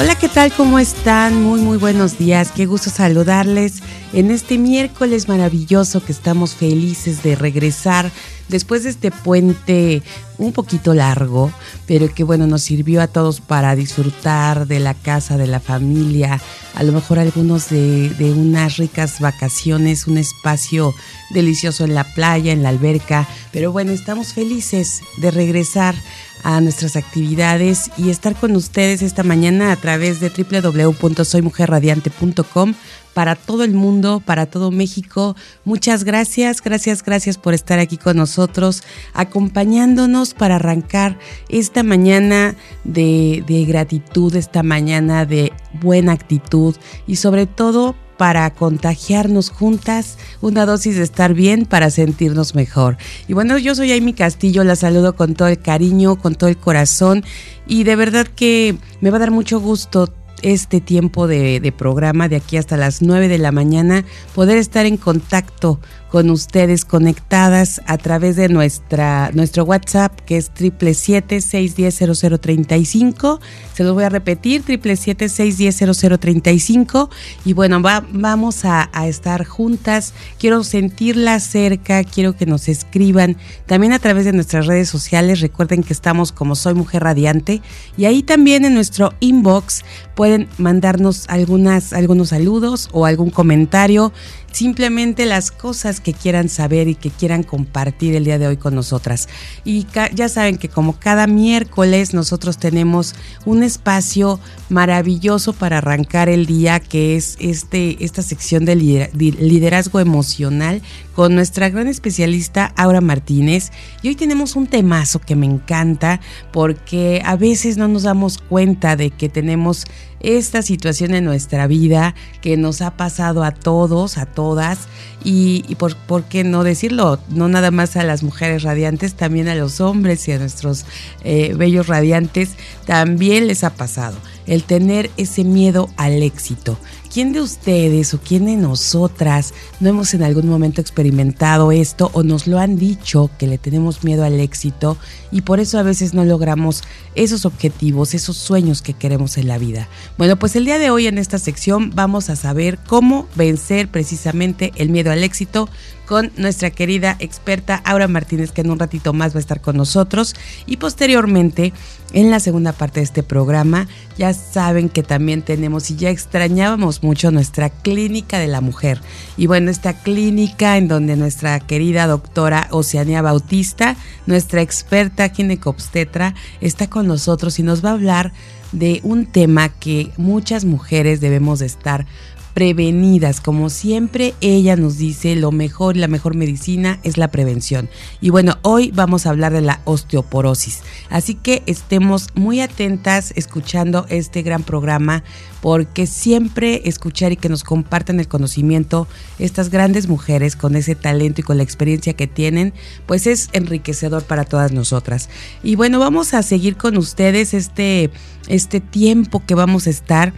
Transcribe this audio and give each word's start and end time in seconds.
Hola, 0.00 0.14
¿qué 0.14 0.30
tal? 0.30 0.50
¿Cómo 0.50 0.78
están? 0.78 1.42
Muy, 1.42 1.60
muy 1.60 1.76
buenos 1.76 2.16
días. 2.16 2.52
Qué 2.56 2.64
gusto 2.64 2.88
saludarles 2.88 3.82
en 4.14 4.30
este 4.30 4.56
miércoles 4.56 5.28
maravilloso 5.28 6.02
que 6.02 6.12
estamos 6.12 6.54
felices 6.54 7.22
de 7.22 7.36
regresar 7.36 8.10
después 8.48 8.84
de 8.84 8.90
este 8.90 9.10
puente 9.10 10.02
un 10.38 10.54
poquito 10.54 10.94
largo, 10.94 11.52
pero 11.86 12.12
que 12.14 12.24
bueno, 12.24 12.46
nos 12.46 12.62
sirvió 12.62 13.02
a 13.02 13.08
todos 13.08 13.42
para 13.42 13.76
disfrutar 13.76 14.66
de 14.66 14.80
la 14.80 14.94
casa, 14.94 15.36
de 15.36 15.46
la 15.46 15.60
familia, 15.60 16.40
a 16.74 16.82
lo 16.82 16.92
mejor 16.92 17.18
algunos 17.18 17.68
de, 17.68 18.08
de 18.08 18.32
unas 18.32 18.78
ricas 18.78 19.20
vacaciones, 19.20 20.06
un 20.06 20.16
espacio 20.16 20.94
delicioso 21.28 21.84
en 21.84 21.94
la 21.94 22.04
playa, 22.04 22.52
en 22.52 22.62
la 22.62 22.70
alberca, 22.70 23.28
pero 23.52 23.70
bueno, 23.70 23.92
estamos 23.92 24.32
felices 24.32 25.02
de 25.18 25.30
regresar 25.30 25.94
a 26.42 26.60
nuestras 26.60 26.96
actividades 26.96 27.90
y 27.96 28.10
estar 28.10 28.36
con 28.36 28.54
ustedes 28.56 29.00
esta 29.02 29.22
mañana 29.22 29.70
a 29.72 29.76
través 29.76 30.20
de 30.20 30.30
www.soymujerradiante.com 30.30 32.74
para 33.14 33.34
todo 33.34 33.64
el 33.64 33.74
mundo, 33.74 34.22
para 34.24 34.46
todo 34.46 34.70
México. 34.70 35.36
Muchas 35.64 36.04
gracias, 36.04 36.62
gracias, 36.62 37.02
gracias 37.02 37.38
por 37.38 37.54
estar 37.54 37.78
aquí 37.78 37.96
con 37.96 38.16
nosotros, 38.16 38.82
acompañándonos 39.14 40.34
para 40.34 40.56
arrancar 40.56 41.18
esta 41.48 41.82
mañana 41.82 42.54
de, 42.84 43.42
de 43.46 43.64
gratitud, 43.64 44.34
esta 44.36 44.62
mañana 44.62 45.26
de 45.26 45.52
buena 45.80 46.12
actitud 46.12 46.76
y 47.06 47.16
sobre 47.16 47.46
todo 47.46 47.96
para 48.20 48.50
contagiarnos 48.50 49.48
juntas 49.48 50.18
una 50.42 50.66
dosis 50.66 50.96
de 50.96 51.02
estar 51.04 51.32
bien 51.32 51.64
para 51.64 51.88
sentirnos 51.88 52.54
mejor. 52.54 52.98
Y 53.28 53.32
bueno, 53.32 53.56
yo 53.56 53.74
soy 53.74 53.92
Amy 53.92 54.12
Castillo, 54.12 54.62
la 54.62 54.76
saludo 54.76 55.16
con 55.16 55.34
todo 55.34 55.48
el 55.48 55.58
cariño, 55.58 56.16
con 56.16 56.34
todo 56.34 56.50
el 56.50 56.58
corazón 56.58 57.24
y 57.66 57.84
de 57.84 57.96
verdad 57.96 58.26
que 58.26 58.76
me 59.00 59.08
va 59.08 59.16
a 59.16 59.20
dar 59.20 59.30
mucho 59.30 59.58
gusto 59.58 60.12
este 60.42 60.82
tiempo 60.82 61.26
de, 61.28 61.72
programa 61.78 62.28
de 62.28 62.36
aquí 62.36 62.58
hasta 62.58 62.76
las 62.76 63.00
9 63.00 63.28
de 63.28 63.38
la 63.38 63.52
mañana, 63.52 64.04
poder 64.34 64.58
estar 64.58 64.84
en 64.84 64.98
contacto 64.98 65.80
con 66.10 66.30
ustedes 66.30 66.84
conectadas 66.84 67.80
a 67.86 67.96
través 67.96 68.34
de 68.36 68.48
nuestra, 68.48 69.30
nuestro 69.32 69.62
WhatsApp 69.64 70.20
que 70.26 70.36
es 70.36 70.52
777-610-0035. 70.54 73.38
Se 73.74 73.84
los 73.84 73.94
voy 73.94 74.02
a 74.04 74.08
repetir, 74.08 74.64
777-610-0035. 74.64 77.08
Y 77.44 77.52
bueno, 77.52 77.80
va, 77.80 78.04
vamos 78.10 78.64
a, 78.64 78.90
estar 79.06 79.46
juntas. 79.46 80.14
Quiero 80.38 80.64
sentirlas 80.64 81.44
cerca, 81.44 82.02
quiero 82.04 82.36
que 82.36 82.44
nos 82.44 82.68
escriban 82.68 83.38
también 83.66 83.92
a 83.92 83.98
través 83.98 84.24
de 84.24 84.32
nuestras 84.32 84.66
redes 84.66 84.88
sociales. 84.88 85.40
Recuerden 85.40 85.82
que 85.82 85.92
estamos 85.92 86.32
como 86.32 86.54
Soy 86.54 86.72
Mujer 86.74 87.02
Radiante. 87.04 87.62
Y 87.96 88.04
ahí 88.04 88.22
también 88.22 88.64
en 88.64 88.74
nuestro 88.74 89.12
inbox 89.20 89.84
pueden 90.14 90.48
mandarnos 90.58 91.24
algunas, 91.28 91.92
algunos 91.92 92.30
saludos 92.30 92.88
o 92.92 93.06
algún 93.06 93.30
comentario 93.30 94.12
simplemente 94.52 95.26
las 95.26 95.50
cosas 95.50 96.00
que 96.00 96.12
quieran 96.12 96.48
saber 96.48 96.88
y 96.88 96.94
que 96.94 97.10
quieran 97.10 97.42
compartir 97.42 98.14
el 98.14 98.24
día 98.24 98.38
de 98.38 98.46
hoy 98.46 98.56
con 98.56 98.74
nosotras. 98.74 99.28
Y 99.64 99.86
ya 100.14 100.28
saben 100.28 100.58
que 100.58 100.68
como 100.68 100.98
cada 100.98 101.26
miércoles 101.26 102.14
nosotros 102.14 102.58
tenemos 102.58 103.14
un 103.44 103.62
espacio 103.62 104.40
maravilloso 104.68 105.52
para 105.52 105.78
arrancar 105.78 106.28
el 106.28 106.46
día 106.46 106.80
que 106.80 107.16
es 107.16 107.36
este 107.40 108.04
esta 108.04 108.22
sección 108.22 108.64
de 108.64 108.76
liderazgo 109.14 110.00
emocional 110.00 110.82
con 111.14 111.34
nuestra 111.34 111.68
gran 111.68 111.86
especialista 111.86 112.72
Aura 112.76 113.00
Martínez. 113.00 113.70
Y 114.02 114.08
hoy 114.08 114.14
tenemos 114.14 114.56
un 114.56 114.66
temazo 114.66 115.18
que 115.18 115.36
me 115.36 115.46
encanta 115.46 116.20
porque 116.52 117.20
a 117.24 117.36
veces 117.36 117.76
no 117.76 117.88
nos 117.88 118.04
damos 118.04 118.38
cuenta 118.38 118.96
de 118.96 119.10
que 119.10 119.28
tenemos 119.28 119.86
esta 120.20 120.62
situación 120.62 121.14
en 121.14 121.24
nuestra 121.24 121.66
vida 121.66 122.14
que 122.40 122.56
nos 122.56 122.82
ha 122.82 122.92
pasado 122.92 123.42
a 123.42 123.52
todos, 123.52 124.18
a 124.18 124.26
todas, 124.26 124.80
y, 125.22 125.74
por, 125.76 125.96
por, 125.96 126.24
qué 126.24 126.44
no 126.44 126.64
decirlo, 126.64 127.18
no 127.28 127.48
nada 127.48 127.70
más 127.70 127.96
a 127.96 128.04
las 128.04 128.22
mujeres 128.22 128.62
radiantes, 128.62 129.14
también 129.14 129.48
a 129.48 129.54
los 129.54 129.80
hombres 129.80 130.26
y 130.28 130.32
a 130.32 130.38
nuestros 130.38 130.86
eh, 131.24 131.54
bellos 131.54 131.88
radiantes, 131.88 132.50
también 132.86 133.46
les 133.46 133.64
ha 133.64 133.70
pasado 133.70 134.16
el 134.50 134.64
tener 134.64 135.12
ese 135.16 135.44
miedo 135.44 135.88
al 135.96 136.24
éxito. 136.24 136.76
¿Quién 137.12 137.32
de 137.32 137.40
ustedes 137.40 138.14
o 138.14 138.20
quién 138.20 138.46
de 138.46 138.56
nosotras 138.56 139.54
no 139.78 139.88
hemos 139.88 140.12
en 140.12 140.24
algún 140.24 140.48
momento 140.48 140.80
experimentado 140.80 141.70
esto 141.70 142.10
o 142.14 142.24
nos 142.24 142.48
lo 142.48 142.58
han 142.58 142.76
dicho 142.76 143.30
que 143.38 143.46
le 143.46 143.58
tenemos 143.58 144.02
miedo 144.02 144.24
al 144.24 144.40
éxito 144.40 144.96
y 145.30 145.42
por 145.42 145.60
eso 145.60 145.78
a 145.78 145.84
veces 145.84 146.14
no 146.14 146.24
logramos 146.24 146.82
esos 147.14 147.46
objetivos, 147.46 148.12
esos 148.12 148.36
sueños 148.36 148.82
que 148.82 148.92
queremos 148.92 149.38
en 149.38 149.46
la 149.46 149.58
vida? 149.58 149.88
Bueno, 150.18 150.36
pues 150.36 150.56
el 150.56 150.64
día 150.64 150.78
de 150.78 150.90
hoy 150.90 151.06
en 151.06 151.18
esta 151.18 151.38
sección 151.38 151.92
vamos 151.94 152.28
a 152.28 152.34
saber 152.34 152.78
cómo 152.88 153.28
vencer 153.36 153.88
precisamente 153.88 154.72
el 154.74 154.88
miedo 154.88 155.12
al 155.12 155.22
éxito 155.22 155.68
con 156.10 156.32
nuestra 156.36 156.70
querida 156.70 157.14
experta 157.20 157.80
Aura 157.84 158.08
Martínez, 158.08 158.50
que 158.50 158.62
en 158.62 158.70
un 158.72 158.80
ratito 158.80 159.12
más 159.12 159.32
va 159.32 159.36
a 159.36 159.38
estar 159.38 159.60
con 159.60 159.76
nosotros. 159.76 160.34
Y 160.66 160.78
posteriormente, 160.78 161.72
en 162.12 162.32
la 162.32 162.40
segunda 162.40 162.72
parte 162.72 162.98
de 162.98 163.04
este 163.04 163.22
programa, 163.22 163.86
ya 164.18 164.34
saben 164.34 164.88
que 164.88 165.04
también 165.04 165.42
tenemos 165.42 165.88
y 165.88 165.94
ya 165.94 166.10
extrañábamos 166.10 167.04
mucho 167.04 167.30
nuestra 167.30 167.70
clínica 167.70 168.40
de 168.40 168.48
la 168.48 168.60
mujer. 168.60 169.00
Y 169.36 169.46
bueno, 169.46 169.70
esta 169.70 169.92
clínica 169.92 170.78
en 170.78 170.88
donde 170.88 171.14
nuestra 171.14 171.60
querida 171.60 172.08
doctora 172.08 172.66
Oceania 172.72 173.22
Bautista, 173.22 173.94
nuestra 174.26 174.62
experta 174.62 175.28
ginecobstetra, 175.28 176.34
está 176.60 176.90
con 176.90 177.06
nosotros 177.06 177.60
y 177.60 177.62
nos 177.62 177.84
va 177.84 177.90
a 177.90 177.92
hablar 177.92 178.32
de 178.72 179.00
un 179.02 179.26
tema 179.26 179.68
que 179.68 180.10
muchas 180.16 180.64
mujeres 180.64 181.20
debemos 181.20 181.58
de 181.60 181.66
estar 181.66 182.06
prevenidas. 182.54 183.40
Como 183.40 183.70
siempre, 183.70 184.34
ella 184.40 184.76
nos 184.76 184.98
dice 184.98 185.36
lo 185.36 185.52
mejor, 185.52 185.96
la 185.96 186.08
mejor 186.08 186.34
medicina 186.34 187.00
es 187.02 187.16
la 187.16 187.28
prevención. 187.28 187.88
Y 188.20 188.30
bueno, 188.30 188.58
hoy 188.62 188.90
vamos 188.94 189.26
a 189.26 189.30
hablar 189.30 189.52
de 189.52 189.60
la 189.60 189.80
osteoporosis. 189.84 190.80
Así 191.08 191.34
que 191.34 191.62
estemos 191.66 192.28
muy 192.34 192.60
atentas 192.60 193.32
escuchando 193.36 194.06
este 194.08 194.42
gran 194.42 194.62
programa 194.62 195.22
porque 195.60 196.06
siempre 196.06 196.82
escuchar 196.86 197.32
y 197.32 197.36
que 197.36 197.48
nos 197.48 197.64
compartan 197.64 198.18
el 198.18 198.28
conocimiento 198.28 199.06
estas 199.38 199.68
grandes 199.68 200.08
mujeres 200.08 200.56
con 200.56 200.74
ese 200.74 200.94
talento 200.94 201.40
y 201.40 201.44
con 201.44 201.58
la 201.58 201.62
experiencia 201.62 202.14
que 202.14 202.26
tienen, 202.26 202.72
pues 203.06 203.26
es 203.26 203.50
enriquecedor 203.52 204.22
para 204.24 204.44
todas 204.44 204.72
nosotras. 204.72 205.28
Y 205.62 205.76
bueno, 205.76 205.98
vamos 205.98 206.34
a 206.34 206.42
seguir 206.42 206.76
con 206.76 206.96
ustedes 206.96 207.54
este, 207.54 208.10
este 208.48 208.80
tiempo 208.80 209.42
que 209.44 209.54
vamos 209.54 209.86
a 209.86 209.90
estar 209.90 210.32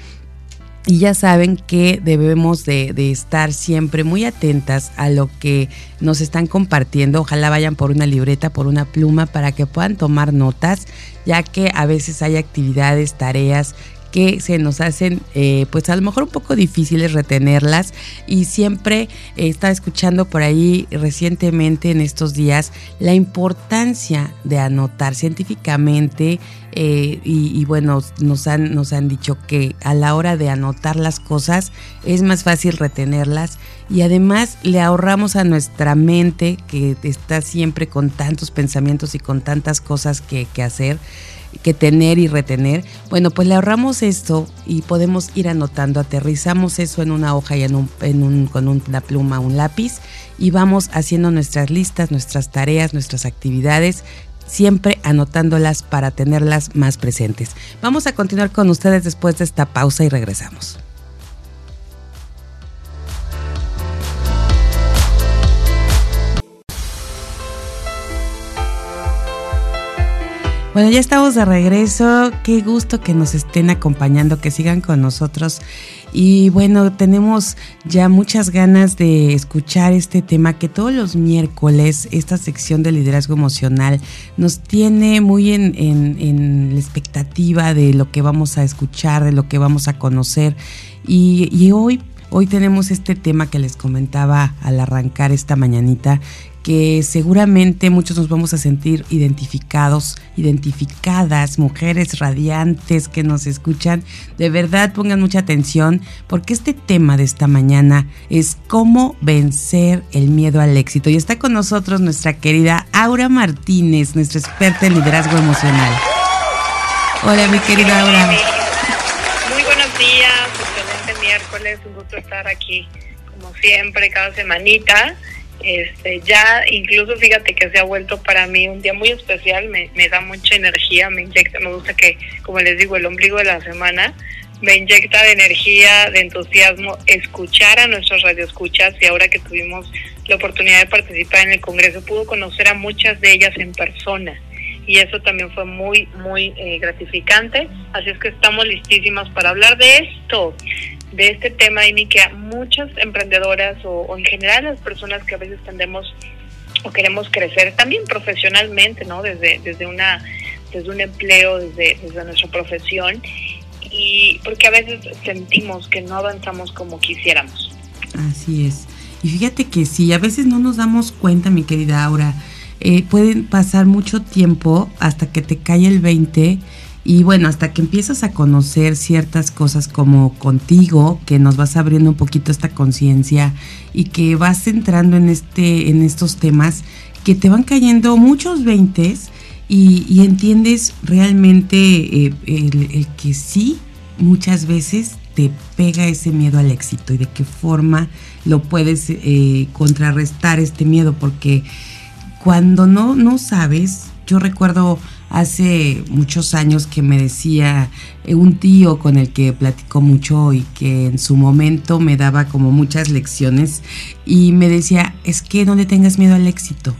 y 0.86 0.98
ya 0.98 1.14
saben 1.14 1.56
que 1.56 2.00
debemos 2.02 2.64
de, 2.64 2.92
de, 2.92 3.12
estar 3.12 3.52
siempre 3.52 4.02
muy 4.02 4.24
atentas 4.24 4.90
a 4.96 5.10
lo 5.10 5.30
que 5.38 5.68
nos 6.00 6.20
están 6.20 6.46
compartiendo. 6.48 7.20
Ojalá 7.20 7.50
vayan 7.50 7.76
por 7.76 7.92
una 7.92 8.06
libreta, 8.06 8.50
por 8.50 8.66
una 8.66 8.84
pluma, 8.84 9.26
para 9.26 9.52
que 9.52 9.66
puedan 9.66 9.96
tomar 9.96 10.32
notas, 10.32 10.86
ya 11.24 11.42
que 11.44 11.70
a 11.74 11.86
veces 11.86 12.20
hay 12.22 12.36
actividades, 12.36 13.14
tareas 13.14 13.76
que 14.12 14.40
se 14.40 14.58
nos 14.58 14.80
hacen 14.80 15.20
eh, 15.34 15.66
pues 15.70 15.88
a 15.88 15.96
lo 15.96 16.02
mejor 16.02 16.24
un 16.24 16.28
poco 16.28 16.54
difíciles 16.54 17.12
retenerlas. 17.12 17.92
Y 18.26 18.44
siempre 18.44 19.08
eh, 19.36 19.48
estaba 19.48 19.72
escuchando 19.72 20.26
por 20.26 20.42
ahí 20.42 20.86
recientemente 20.90 21.90
en 21.90 22.00
estos 22.00 22.34
días 22.34 22.72
la 23.00 23.14
importancia 23.14 24.32
de 24.44 24.58
anotar 24.58 25.14
científicamente 25.14 26.38
eh, 26.74 27.20
y, 27.24 27.64
bueno, 27.66 28.02
nos 28.20 28.46
han, 28.46 28.74
nos 28.74 28.94
han 28.94 29.08
dicho 29.08 29.36
que 29.46 29.76
a 29.82 29.92
la 29.92 30.14
hora 30.14 30.38
de 30.38 30.48
anotar 30.48 30.96
las 30.96 31.20
cosas 31.20 31.72
es 32.04 32.22
más 32.22 32.44
fácil 32.44 32.76
retenerlas. 32.76 33.58
Y 33.90 34.02
además 34.02 34.56
le 34.62 34.80
ahorramos 34.80 35.36
a 35.36 35.44
nuestra 35.44 35.94
mente 35.94 36.56
que 36.68 36.96
está 37.02 37.42
siempre 37.42 37.88
con 37.88 38.10
tantos 38.10 38.50
pensamientos 38.50 39.14
y 39.14 39.18
con 39.18 39.40
tantas 39.42 39.80
cosas 39.80 40.22
que 40.22 40.46
hacer 40.62 40.98
que 41.58 41.74
tener 41.74 42.18
y 42.18 42.28
retener, 42.28 42.84
bueno, 43.10 43.30
pues 43.30 43.48
le 43.48 43.54
ahorramos 43.54 44.02
esto 44.02 44.46
y 44.66 44.82
podemos 44.82 45.30
ir 45.34 45.48
anotando, 45.48 46.00
aterrizamos 46.00 46.78
eso 46.78 47.02
en 47.02 47.10
una 47.10 47.34
hoja 47.34 47.56
y 47.56 47.62
en 47.62 47.74
un, 47.74 48.46
con 48.46 48.68
una 48.68 49.00
pluma, 49.00 49.38
un 49.38 49.56
lápiz 49.56 49.94
y 50.38 50.50
vamos 50.50 50.90
haciendo 50.92 51.30
nuestras 51.30 51.70
listas, 51.70 52.10
nuestras 52.10 52.50
tareas, 52.50 52.94
nuestras 52.94 53.26
actividades 53.26 54.04
siempre 54.46 54.98
anotándolas 55.02 55.82
para 55.82 56.10
tenerlas 56.10 56.74
más 56.74 56.98
presentes. 56.98 57.50
Vamos 57.80 58.06
a 58.06 58.14
continuar 58.14 58.50
con 58.50 58.68
ustedes 58.68 59.04
después 59.04 59.38
de 59.38 59.44
esta 59.44 59.66
pausa 59.66 60.04
y 60.04 60.08
regresamos. 60.08 60.78
Bueno, 70.74 70.88
ya 70.88 71.00
estamos 71.00 71.34
de 71.34 71.44
regreso. 71.44 72.30
Qué 72.42 72.62
gusto 72.62 72.98
que 72.98 73.12
nos 73.12 73.34
estén 73.34 73.68
acompañando, 73.68 74.40
que 74.40 74.50
sigan 74.50 74.80
con 74.80 75.02
nosotros. 75.02 75.60
Y 76.14 76.48
bueno, 76.48 76.90
tenemos 76.94 77.58
ya 77.84 78.08
muchas 78.08 78.48
ganas 78.48 78.96
de 78.96 79.34
escuchar 79.34 79.92
este 79.92 80.22
tema 80.22 80.54
que 80.54 80.70
todos 80.70 80.94
los 80.94 81.14
miércoles, 81.14 82.08
esta 82.10 82.38
sección 82.38 82.82
de 82.82 82.92
liderazgo 82.92 83.34
emocional, 83.34 84.00
nos 84.38 84.60
tiene 84.60 85.20
muy 85.20 85.52
en, 85.52 85.74
en, 85.76 86.70
la 86.72 86.80
expectativa 86.80 87.74
de 87.74 87.92
lo 87.92 88.10
que 88.10 88.22
vamos 88.22 88.56
a 88.56 88.64
escuchar, 88.64 89.24
de 89.24 89.32
lo 89.32 89.48
que 89.48 89.58
vamos 89.58 89.88
a 89.88 89.98
conocer. 89.98 90.56
Y, 91.06 91.50
y 91.52 91.72
hoy 91.72 92.00
Hoy 92.34 92.46
tenemos 92.46 92.90
este 92.90 93.14
tema 93.14 93.50
que 93.50 93.58
les 93.58 93.76
comentaba 93.76 94.54
al 94.62 94.80
arrancar 94.80 95.32
esta 95.32 95.54
mañanita, 95.54 96.18
que 96.62 97.02
seguramente 97.02 97.90
muchos 97.90 98.16
nos 98.16 98.28
vamos 98.28 98.54
a 98.54 98.58
sentir 98.58 99.04
identificados, 99.10 100.16
identificadas, 100.36 101.58
mujeres 101.58 102.18
radiantes 102.18 103.08
que 103.08 103.22
nos 103.22 103.46
escuchan. 103.46 104.04
De 104.38 104.50
verdad 104.50 104.92
pongan 104.92 105.20
mucha 105.20 105.40
atención 105.40 106.00
porque 106.28 106.54
este 106.54 106.72
tema 106.72 107.16
de 107.16 107.24
esta 107.24 107.46
mañana 107.46 108.06
es 108.30 108.56
cómo 108.68 109.16
vencer 109.20 110.02
el 110.12 110.28
miedo 110.28 110.60
al 110.60 110.76
éxito. 110.76 111.10
Y 111.10 111.16
está 111.16 111.38
con 111.38 111.52
nosotros 111.52 112.00
nuestra 112.00 112.34
querida 112.34 112.86
Aura 112.92 113.28
Martínez, 113.28 114.14
nuestra 114.14 114.40
experta 114.40 114.86
en 114.86 114.94
liderazgo 114.94 115.36
emocional. 115.36 115.92
Hola 117.24 117.48
mi 117.48 117.58
querida 117.60 118.00
Aura. 118.00 118.26
Muy 119.52 119.62
buenos 119.64 119.98
días, 119.98 120.48
excelente 120.60 121.20
miércoles, 121.20 121.80
un 121.86 121.94
gusto 121.94 122.16
estar 122.16 122.46
aquí 122.46 122.86
como 123.32 123.52
siempre 123.54 124.10
cada 124.10 124.32
semanita 124.34 125.16
este, 125.64 126.20
ya 126.20 126.64
incluso 126.68 127.16
fíjate 127.16 127.54
que 127.54 127.70
se 127.70 127.78
ha 127.78 127.84
vuelto 127.84 128.22
para 128.22 128.46
mí 128.46 128.68
un 128.68 128.82
día 128.82 128.92
muy 128.92 129.10
especial, 129.10 129.68
me, 129.68 130.08
da 130.08 130.20
mucha 130.20 130.54
energía, 130.54 131.10
me 131.10 131.22
inyecta, 131.22 131.60
me 131.60 131.72
gusta 131.72 131.94
que, 131.94 132.18
como 132.42 132.60
les 132.60 132.78
digo, 132.78 132.96
el 132.96 133.06
ombligo 133.06 133.38
de 133.38 133.44
la 133.44 133.60
semana 133.60 134.14
me 134.60 134.76
inyecta 134.76 135.22
de 135.24 135.32
energía, 135.32 136.10
de 136.10 136.20
entusiasmo, 136.20 136.96
escuchar 137.06 137.80
a 137.80 137.88
nuestros 137.88 138.22
radioescuchas 138.22 138.94
y 139.00 139.06
ahora 139.06 139.28
que 139.28 139.40
tuvimos 139.40 139.90
la 140.28 140.36
oportunidad 140.36 140.80
de 140.80 140.86
participar 140.86 141.46
en 141.46 141.52
el 141.52 141.60
Congreso, 141.60 142.04
pudo 142.04 142.26
conocer 142.26 142.68
a 142.68 142.74
muchas 142.74 143.20
de 143.20 143.32
ellas 143.32 143.52
en 143.56 143.72
persona 143.72 144.40
y 144.86 144.98
eso 144.98 145.20
también 145.20 145.50
fue 145.52 145.64
muy, 145.64 146.06
muy 146.18 146.52
eh, 146.56 146.78
gratificante. 146.78 147.68
Así 147.92 148.10
es 148.10 148.18
que 148.18 148.28
estamos 148.28 148.66
listísimas 148.66 149.28
para 149.30 149.50
hablar 149.50 149.76
de 149.78 149.96
esto 149.96 150.54
de 151.12 151.28
este 151.28 151.50
tema, 151.50 151.82
Amy, 151.82 152.06
que 152.06 152.20
a 152.20 152.30
muchas 152.30 152.90
emprendedoras 152.96 153.78
o, 153.84 154.16
en 154.16 154.24
general 154.24 154.64
las 154.64 154.80
personas 154.80 155.22
que 155.24 155.34
a 155.34 155.38
veces 155.38 155.58
tendemos 155.64 156.14
o 156.84 156.90
queremos 156.90 157.28
crecer 157.30 157.74
también 157.76 158.04
profesionalmente, 158.04 159.04
¿no? 159.04 159.22
Desde, 159.22 159.60
desde, 159.62 159.86
una, 159.86 160.24
desde 160.72 160.90
un 160.90 161.00
empleo, 161.00 161.58
desde, 161.58 161.98
desde 162.02 162.24
nuestra 162.24 162.48
profesión, 162.48 163.22
y 163.90 164.40
porque 164.44 164.66
a 164.66 164.70
veces 164.70 165.00
sentimos 165.24 165.86
que 165.88 166.00
no 166.00 166.16
avanzamos 166.16 166.72
como 166.72 166.98
quisiéramos. 166.98 167.72
Así 168.30 168.66
es. 168.66 168.86
Y 169.22 169.28
fíjate 169.28 169.66
que 169.66 169.84
sí, 169.86 170.12
a 170.12 170.18
veces 170.18 170.46
no 170.46 170.58
nos 170.58 170.78
damos 170.78 171.12
cuenta, 171.12 171.50
mi 171.50 171.62
querida 171.62 172.02
Aura, 172.04 172.34
eh, 172.80 173.04
pueden 173.04 173.46
pasar 173.46 173.86
mucho 173.86 174.22
tiempo 174.22 174.90
hasta 174.98 175.30
que 175.30 175.42
te 175.42 175.58
cae 175.58 175.86
el 175.86 176.00
20 176.00 176.58
y 177.04 177.24
bueno, 177.24 177.48
hasta 177.48 177.72
que 177.72 177.82
empiezas 177.82 178.22
a 178.22 178.32
conocer 178.32 178.96
ciertas 178.96 179.50
cosas 179.50 179.88
como 179.88 180.34
contigo, 180.34 181.20
que 181.26 181.38
nos 181.38 181.56
vas 181.56 181.76
abriendo 181.76 182.10
un 182.10 182.16
poquito 182.16 182.52
esta 182.52 182.68
conciencia 182.68 183.54
y 183.92 184.04
que 184.04 184.36
vas 184.36 184.66
entrando 184.68 185.16
en, 185.16 185.28
este, 185.28 185.90
en 185.90 186.02
estos 186.02 186.36
temas, 186.36 186.84
que 187.24 187.34
te 187.34 187.48
van 187.48 187.64
cayendo 187.64 188.16
muchos 188.16 188.64
veintes 188.64 189.30
y, 189.68 190.20
entiendes 190.20 190.92
realmente 191.02 191.76
eh, 191.76 192.34
el, 192.46 193.06
que 193.16 193.32
sí, 193.32 193.78
muchas 194.18 194.66
veces 194.66 195.12
te 195.34 195.50
pega 195.76 196.06
ese 196.06 196.30
miedo 196.30 196.58
al 196.58 196.70
éxito 196.70 197.14
y 197.14 197.16
de 197.16 197.26
qué 197.26 197.44
forma 197.44 198.08
lo 198.44 198.62
puedes 198.62 199.06
eh, 199.08 199.68
contrarrestar 199.72 200.60
este 200.60 200.84
miedo, 200.84 201.14
porque 201.18 201.64
cuando 202.44 202.86
no, 202.86 203.16
no 203.16 203.38
sabes, 203.38 204.08
yo 204.26 204.38
recuerdo 204.38 204.98
hace 205.32 206.04
muchos 206.10 206.54
años 206.54 206.86
que 206.86 207.00
me 207.00 207.18
decía 207.18 207.88
eh, 208.24 208.34
un 208.34 208.58
tío 208.58 208.98
con 208.98 209.16
el 209.16 209.30
que 209.30 209.52
platico 209.52 210.00
mucho 210.02 210.52
y 210.52 210.60
que 210.74 211.06
en 211.06 211.18
su 211.18 211.36
momento 211.36 211.98
me 211.98 212.18
daba 212.18 212.44
como 212.44 212.70
muchas 212.70 213.08
lecciones 213.08 213.82
y 214.26 214.52
me 214.52 214.68
decía, 214.68 215.14
es 215.24 215.40
que 215.40 215.64
no 215.64 215.74
le 215.74 215.86
tengas 215.86 216.18
miedo 216.18 216.34
al 216.34 216.46
éxito. 216.46 216.94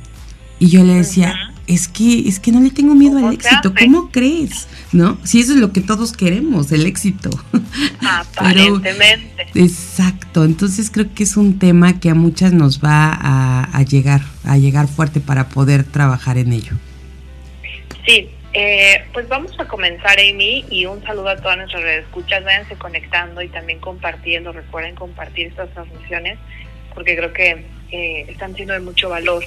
Y 0.58 0.68
yo 0.68 0.82
le 0.82 0.94
decía, 0.94 1.34
es 1.66 1.88
que 1.88 2.26
es 2.26 2.40
que 2.40 2.52
no 2.52 2.60
le 2.60 2.70
tengo 2.70 2.94
miedo 2.94 3.18
al 3.18 3.34
éxito, 3.34 3.74
¿cómo 3.78 4.10
crees? 4.10 4.66
¿No? 4.92 5.18
Si 5.24 5.40
eso 5.40 5.52
es 5.52 5.58
lo 5.58 5.72
que 5.72 5.80
todos 5.82 6.12
queremos, 6.12 6.72
el 6.72 6.86
éxito. 6.86 7.30
Aparentemente. 8.00 9.46
exacto, 9.54 10.44
entonces 10.44 10.90
creo 10.90 11.12
que 11.14 11.24
es 11.24 11.36
un 11.36 11.58
tema 11.58 12.00
que 12.00 12.08
a 12.08 12.14
muchas 12.14 12.54
nos 12.54 12.82
va 12.82 13.12
a, 13.12 13.64
a 13.64 13.82
llegar, 13.82 14.22
a 14.44 14.56
llegar 14.56 14.88
fuerte 14.88 15.20
para 15.20 15.48
poder 15.48 15.84
trabajar 15.84 16.38
en 16.38 16.52
ello. 16.52 16.72
Sí, 18.04 18.30
eh, 18.52 19.04
pues 19.12 19.28
vamos 19.28 19.58
a 19.58 19.66
comenzar, 19.66 20.18
Amy, 20.18 20.64
y 20.70 20.86
un 20.86 21.02
saludo 21.04 21.28
a 21.28 21.36
todas 21.36 21.56
nuestras 21.56 21.82
redes 21.82 22.04
escuchas. 22.04 22.44
Váyanse 22.44 22.76
conectando 22.76 23.40
y 23.42 23.48
también 23.48 23.78
compartiendo. 23.78 24.52
Recuerden 24.52 24.94
compartir 24.94 25.48
estas 25.48 25.70
transmisiones 25.70 26.38
porque 26.94 27.16
creo 27.16 27.32
que 27.32 27.64
eh, 27.90 28.26
están 28.28 28.54
siendo 28.54 28.74
de 28.74 28.80
mucho 28.80 29.08
valor. 29.08 29.44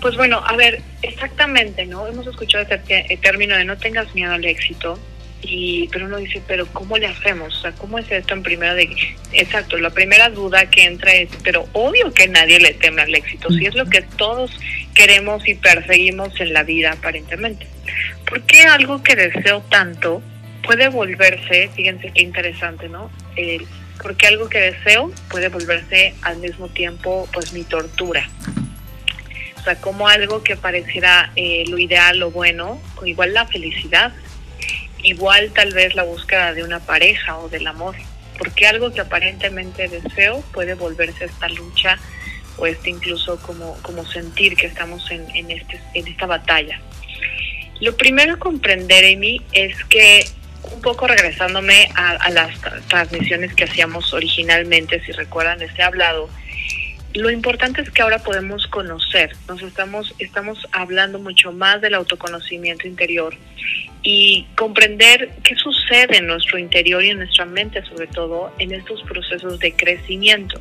Pues 0.00 0.16
bueno, 0.16 0.42
a 0.46 0.56
ver, 0.56 0.80
exactamente, 1.02 1.84
¿no? 1.86 2.06
Hemos 2.06 2.26
escuchado 2.26 2.64
este 2.64 3.18
término 3.20 3.56
de 3.56 3.64
no 3.64 3.76
tengas 3.76 4.14
miedo 4.14 4.32
al 4.32 4.44
éxito. 4.44 4.98
Y, 5.42 5.88
pero 5.90 6.06
uno 6.06 6.18
dice, 6.18 6.42
pero 6.46 6.66
¿cómo 6.66 6.98
le 6.98 7.06
hacemos? 7.06 7.56
O 7.58 7.60
sea, 7.62 7.72
¿cómo 7.72 7.98
es 7.98 8.10
esto 8.10 8.34
en 8.34 8.42
primera 8.42 8.74
de 8.74 8.90
exacto, 9.32 9.78
la 9.78 9.90
primera 9.90 10.28
duda 10.28 10.68
que 10.68 10.84
entra 10.84 11.12
es, 11.12 11.30
pero 11.42 11.66
obvio 11.72 12.12
que 12.12 12.28
nadie 12.28 12.60
le 12.60 12.74
teme 12.74 13.02
al 13.02 13.14
éxito, 13.14 13.50
si 13.50 13.66
es 13.66 13.74
lo 13.74 13.86
que 13.86 14.02
todos 14.02 14.50
queremos 14.94 15.46
y 15.48 15.54
perseguimos 15.54 16.38
en 16.40 16.52
la 16.52 16.62
vida 16.62 16.92
aparentemente. 16.92 17.66
¿Por 18.28 18.42
qué 18.42 18.62
algo 18.62 19.02
que 19.02 19.16
deseo 19.16 19.62
tanto 19.70 20.22
puede 20.62 20.88
volverse, 20.88 21.70
fíjense 21.74 22.12
qué 22.14 22.22
interesante, 22.22 22.88
¿no? 22.88 23.10
Eh, 23.36 23.60
porque 24.02 24.26
algo 24.26 24.48
que 24.48 24.58
deseo 24.58 25.12
puede 25.28 25.48
volverse 25.48 26.14
al 26.22 26.38
mismo 26.38 26.68
tiempo 26.68 27.28
pues 27.32 27.52
mi 27.52 27.64
tortura. 27.64 28.28
O 29.58 29.62
sea, 29.62 29.76
como 29.76 30.08
algo 30.08 30.42
que 30.42 30.56
pareciera 30.56 31.32
eh, 31.36 31.64
lo 31.68 31.78
ideal, 31.78 32.18
lo 32.18 32.30
bueno, 32.30 32.80
igual 33.04 33.34
la 33.34 33.46
felicidad, 33.46 34.12
igual 35.10 35.52
tal 35.52 35.72
vez 35.72 35.94
la 35.94 36.04
búsqueda 36.04 36.54
de 36.54 36.62
una 36.62 36.80
pareja 36.80 37.38
o 37.38 37.48
del 37.48 37.66
amor, 37.66 37.96
porque 38.38 38.66
algo 38.66 38.92
que 38.92 39.00
aparentemente 39.00 39.88
deseo 39.88 40.42
puede 40.52 40.74
volverse 40.74 41.24
esta 41.24 41.48
lucha 41.48 41.98
o 42.56 42.66
este 42.66 42.90
incluso 42.90 43.40
como, 43.42 43.76
como 43.82 44.04
sentir 44.06 44.56
que 44.56 44.66
estamos 44.66 45.10
en, 45.10 45.24
en, 45.34 45.50
este, 45.50 45.80
en 45.94 46.06
esta 46.06 46.26
batalla. 46.26 46.80
Lo 47.80 47.96
primero 47.96 48.34
a 48.34 48.38
comprender, 48.38 49.04
Amy, 49.16 49.40
es 49.52 49.74
que 49.84 50.24
un 50.72 50.82
poco 50.82 51.06
regresándome 51.06 51.88
a, 51.94 52.10
a 52.10 52.30
las 52.30 52.52
transmisiones 52.88 53.54
que 53.54 53.64
hacíamos 53.64 54.12
originalmente, 54.12 55.02
si 55.04 55.12
recuerdan, 55.12 55.62
este 55.62 55.82
hablado, 55.82 56.28
lo 57.14 57.30
importante 57.30 57.82
es 57.82 57.90
que 57.90 58.02
ahora 58.02 58.18
podemos 58.18 58.66
conocer, 58.68 59.32
nos 59.48 59.62
estamos, 59.62 60.14
estamos 60.18 60.66
hablando 60.70 61.18
mucho 61.18 61.52
más 61.52 61.80
del 61.80 61.94
autoconocimiento 61.94 62.86
interior 62.86 63.34
y 64.02 64.46
comprender 64.56 65.30
qué 65.42 65.56
sucede 65.56 66.18
en 66.18 66.26
nuestro 66.26 66.58
interior 66.58 67.04
y 67.04 67.10
en 67.10 67.18
nuestra 67.18 67.44
mente, 67.46 67.82
sobre 67.84 68.06
todo 68.06 68.52
en 68.58 68.72
estos 68.72 69.02
procesos 69.02 69.58
de 69.58 69.72
crecimiento. 69.72 70.60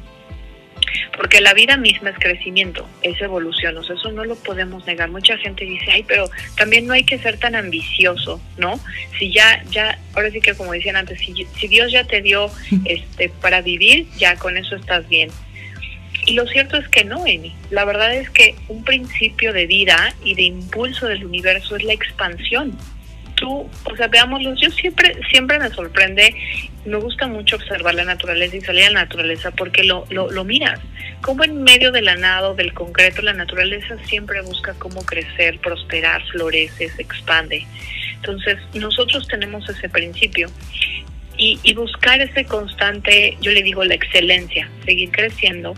Porque 1.15 1.41
la 1.41 1.53
vida 1.53 1.77
misma 1.77 2.10
es 2.10 2.18
crecimiento, 2.18 2.88
es 3.03 3.22
evolución, 3.22 3.77
o 3.77 3.84
sea, 3.84 3.96
eso 3.96 4.12
no 4.12 4.24
lo 4.24 4.36
podemos 4.36 4.86
negar. 4.88 5.10
Mucha 5.10 5.38
gente 5.38 5.65
dice, 5.65 5.91
ay, 5.91 6.03
pero 6.08 6.29
también 6.58 6.88
no 6.88 6.94
hay 6.94 7.03
que 7.03 7.20
ser 7.20 7.38
tan 7.38 7.56
ambicioso, 7.56 8.41
¿no? 8.58 8.79
Si 9.20 9.32
ya, 9.32 9.63
ya, 9.70 10.00
ahora 10.13 10.32
sí 10.32 10.39
que 10.39 10.56
como 10.56 10.72
decían 10.72 10.96
antes, 10.96 11.20
si, 11.20 11.46
si 11.58 11.68
Dios 11.68 11.91
ya 11.91 12.06
te 12.06 12.22
dio 12.22 12.50
este 12.86 13.29
para 13.29 13.62
vivir, 13.62 14.08
ya 14.18 14.36
con 14.38 14.58
eso 14.58 14.75
estás 14.75 15.08
bien 15.10 15.29
y 16.29 16.33
lo 16.33 16.45
cierto 16.45 16.77
es 16.77 16.88
que 16.89 17.03
no, 17.03 17.24
Amy. 17.24 17.55
La 17.71 17.86
verdad 17.86 18.13
es 18.13 18.29
que 18.29 18.53
un 18.67 18.83
principio 18.83 19.51
de 19.51 19.65
vida 19.65 20.13
y 20.24 20.36
de 20.36 20.43
impulso 20.43 21.07
del 21.07 21.25
universo 21.25 21.75
es 21.75 21.83
la 21.83 21.93
expansión. 21.93 22.77
tú, 23.33 23.67
o 23.86 23.95
sea, 23.95 24.07
veámoslo, 24.09 24.53
yo 24.53 24.69
siempre, 24.69 25.17
siempre 25.31 25.57
me 25.57 25.69
sorprende, 25.69 26.36
me 26.86 26.98
gusta 26.98 27.25
mucho 27.25 27.55
observar 27.55 27.95
la 27.95 28.03
naturaleza 28.03 28.57
y 28.57 28.62
salir 28.62 28.83
a 28.83 28.89
la 28.91 29.05
naturaleza 29.05 29.50
porque 29.51 29.83
lo, 29.83 30.05
lo, 30.12 30.29
lo 30.29 30.43
miras, 30.43 30.79
como 31.21 31.43
en 31.45 31.63
medio 31.63 31.91
de 31.91 32.01
la 32.03 32.15
nada 32.15 32.50
o 32.50 32.53
del 32.53 32.74
concreto, 32.74 33.24
la 33.24 33.33
naturaleza 33.33 33.95
siempre 34.05 34.41
busca 34.41 34.75
cómo 34.77 35.03
crecer, 35.03 35.57
prosperar, 35.59 36.21
florece, 36.25 36.89
se 36.89 37.01
expande. 37.01 37.65
Entonces, 38.17 38.57
nosotros 38.75 39.27
tenemos 39.27 39.67
ese 39.67 39.89
principio 39.89 40.51
y 41.38 41.74
buscar 41.74 42.19
ese 42.19 42.43
constante, 42.43 43.38
yo 43.41 43.51
le 43.51 43.63
digo 43.63 43.83
la 43.86 43.95
excelencia, 43.95 44.69
seguir 44.83 45.09
creciendo, 45.09 45.74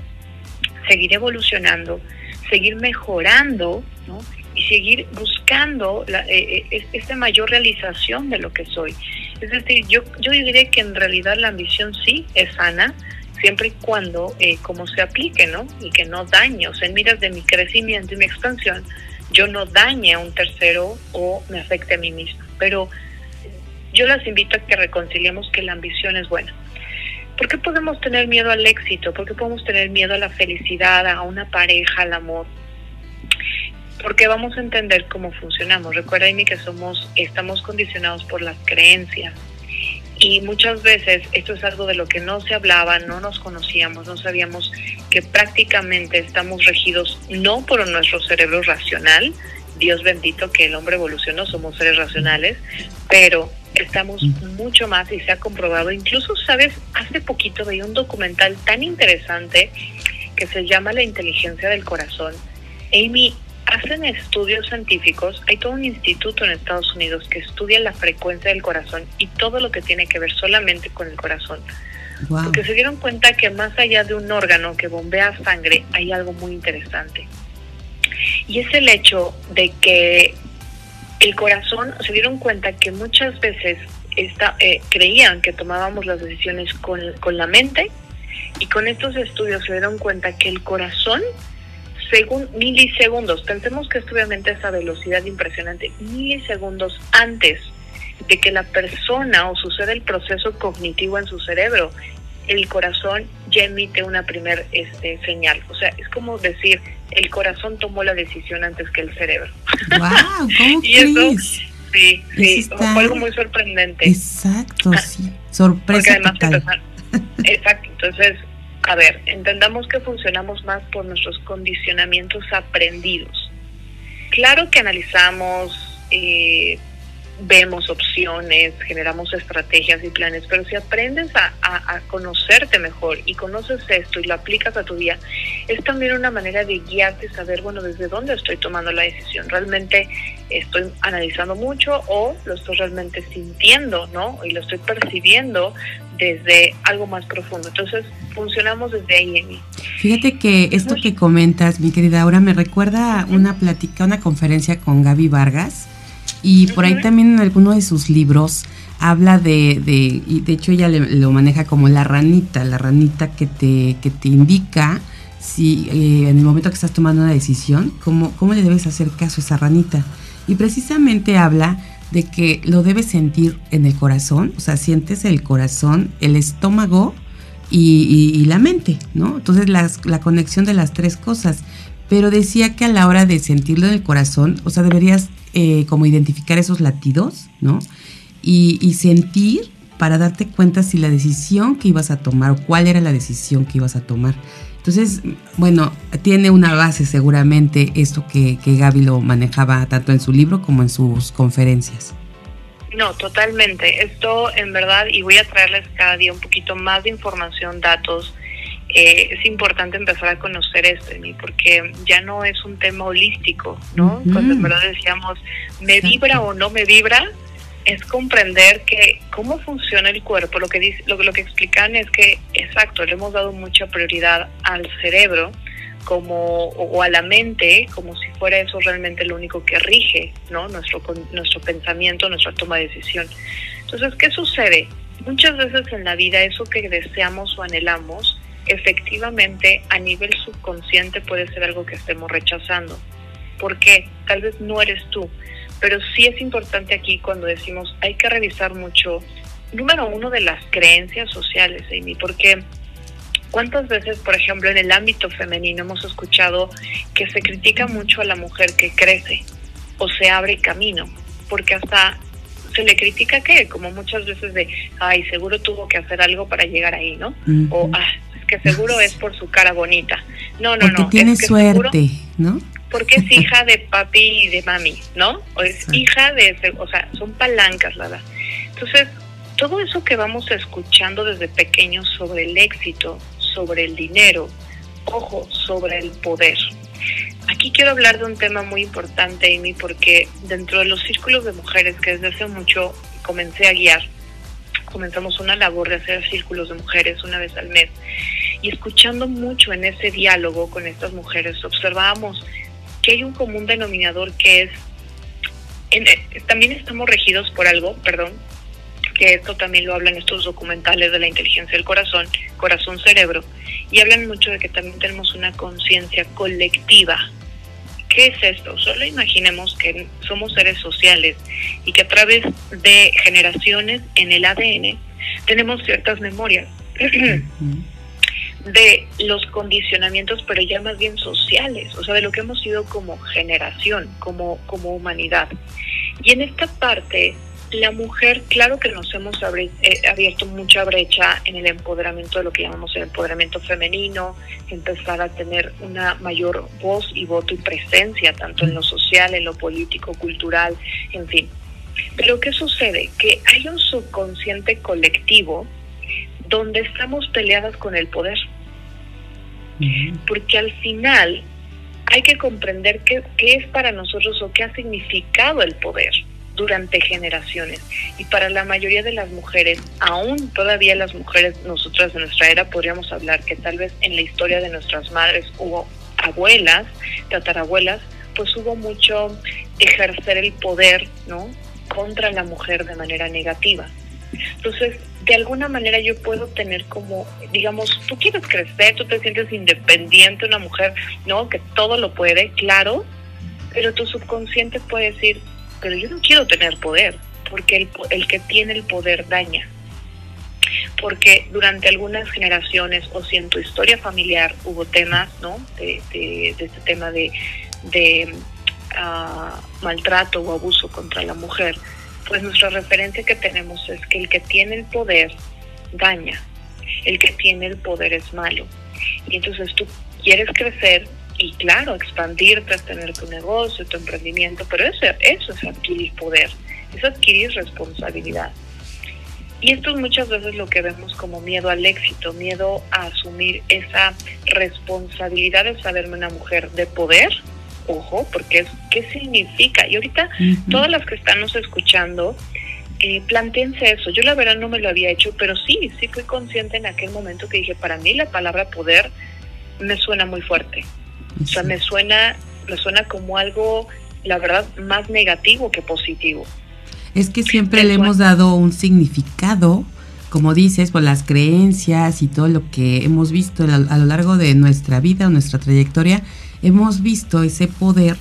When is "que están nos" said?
441.05-441.55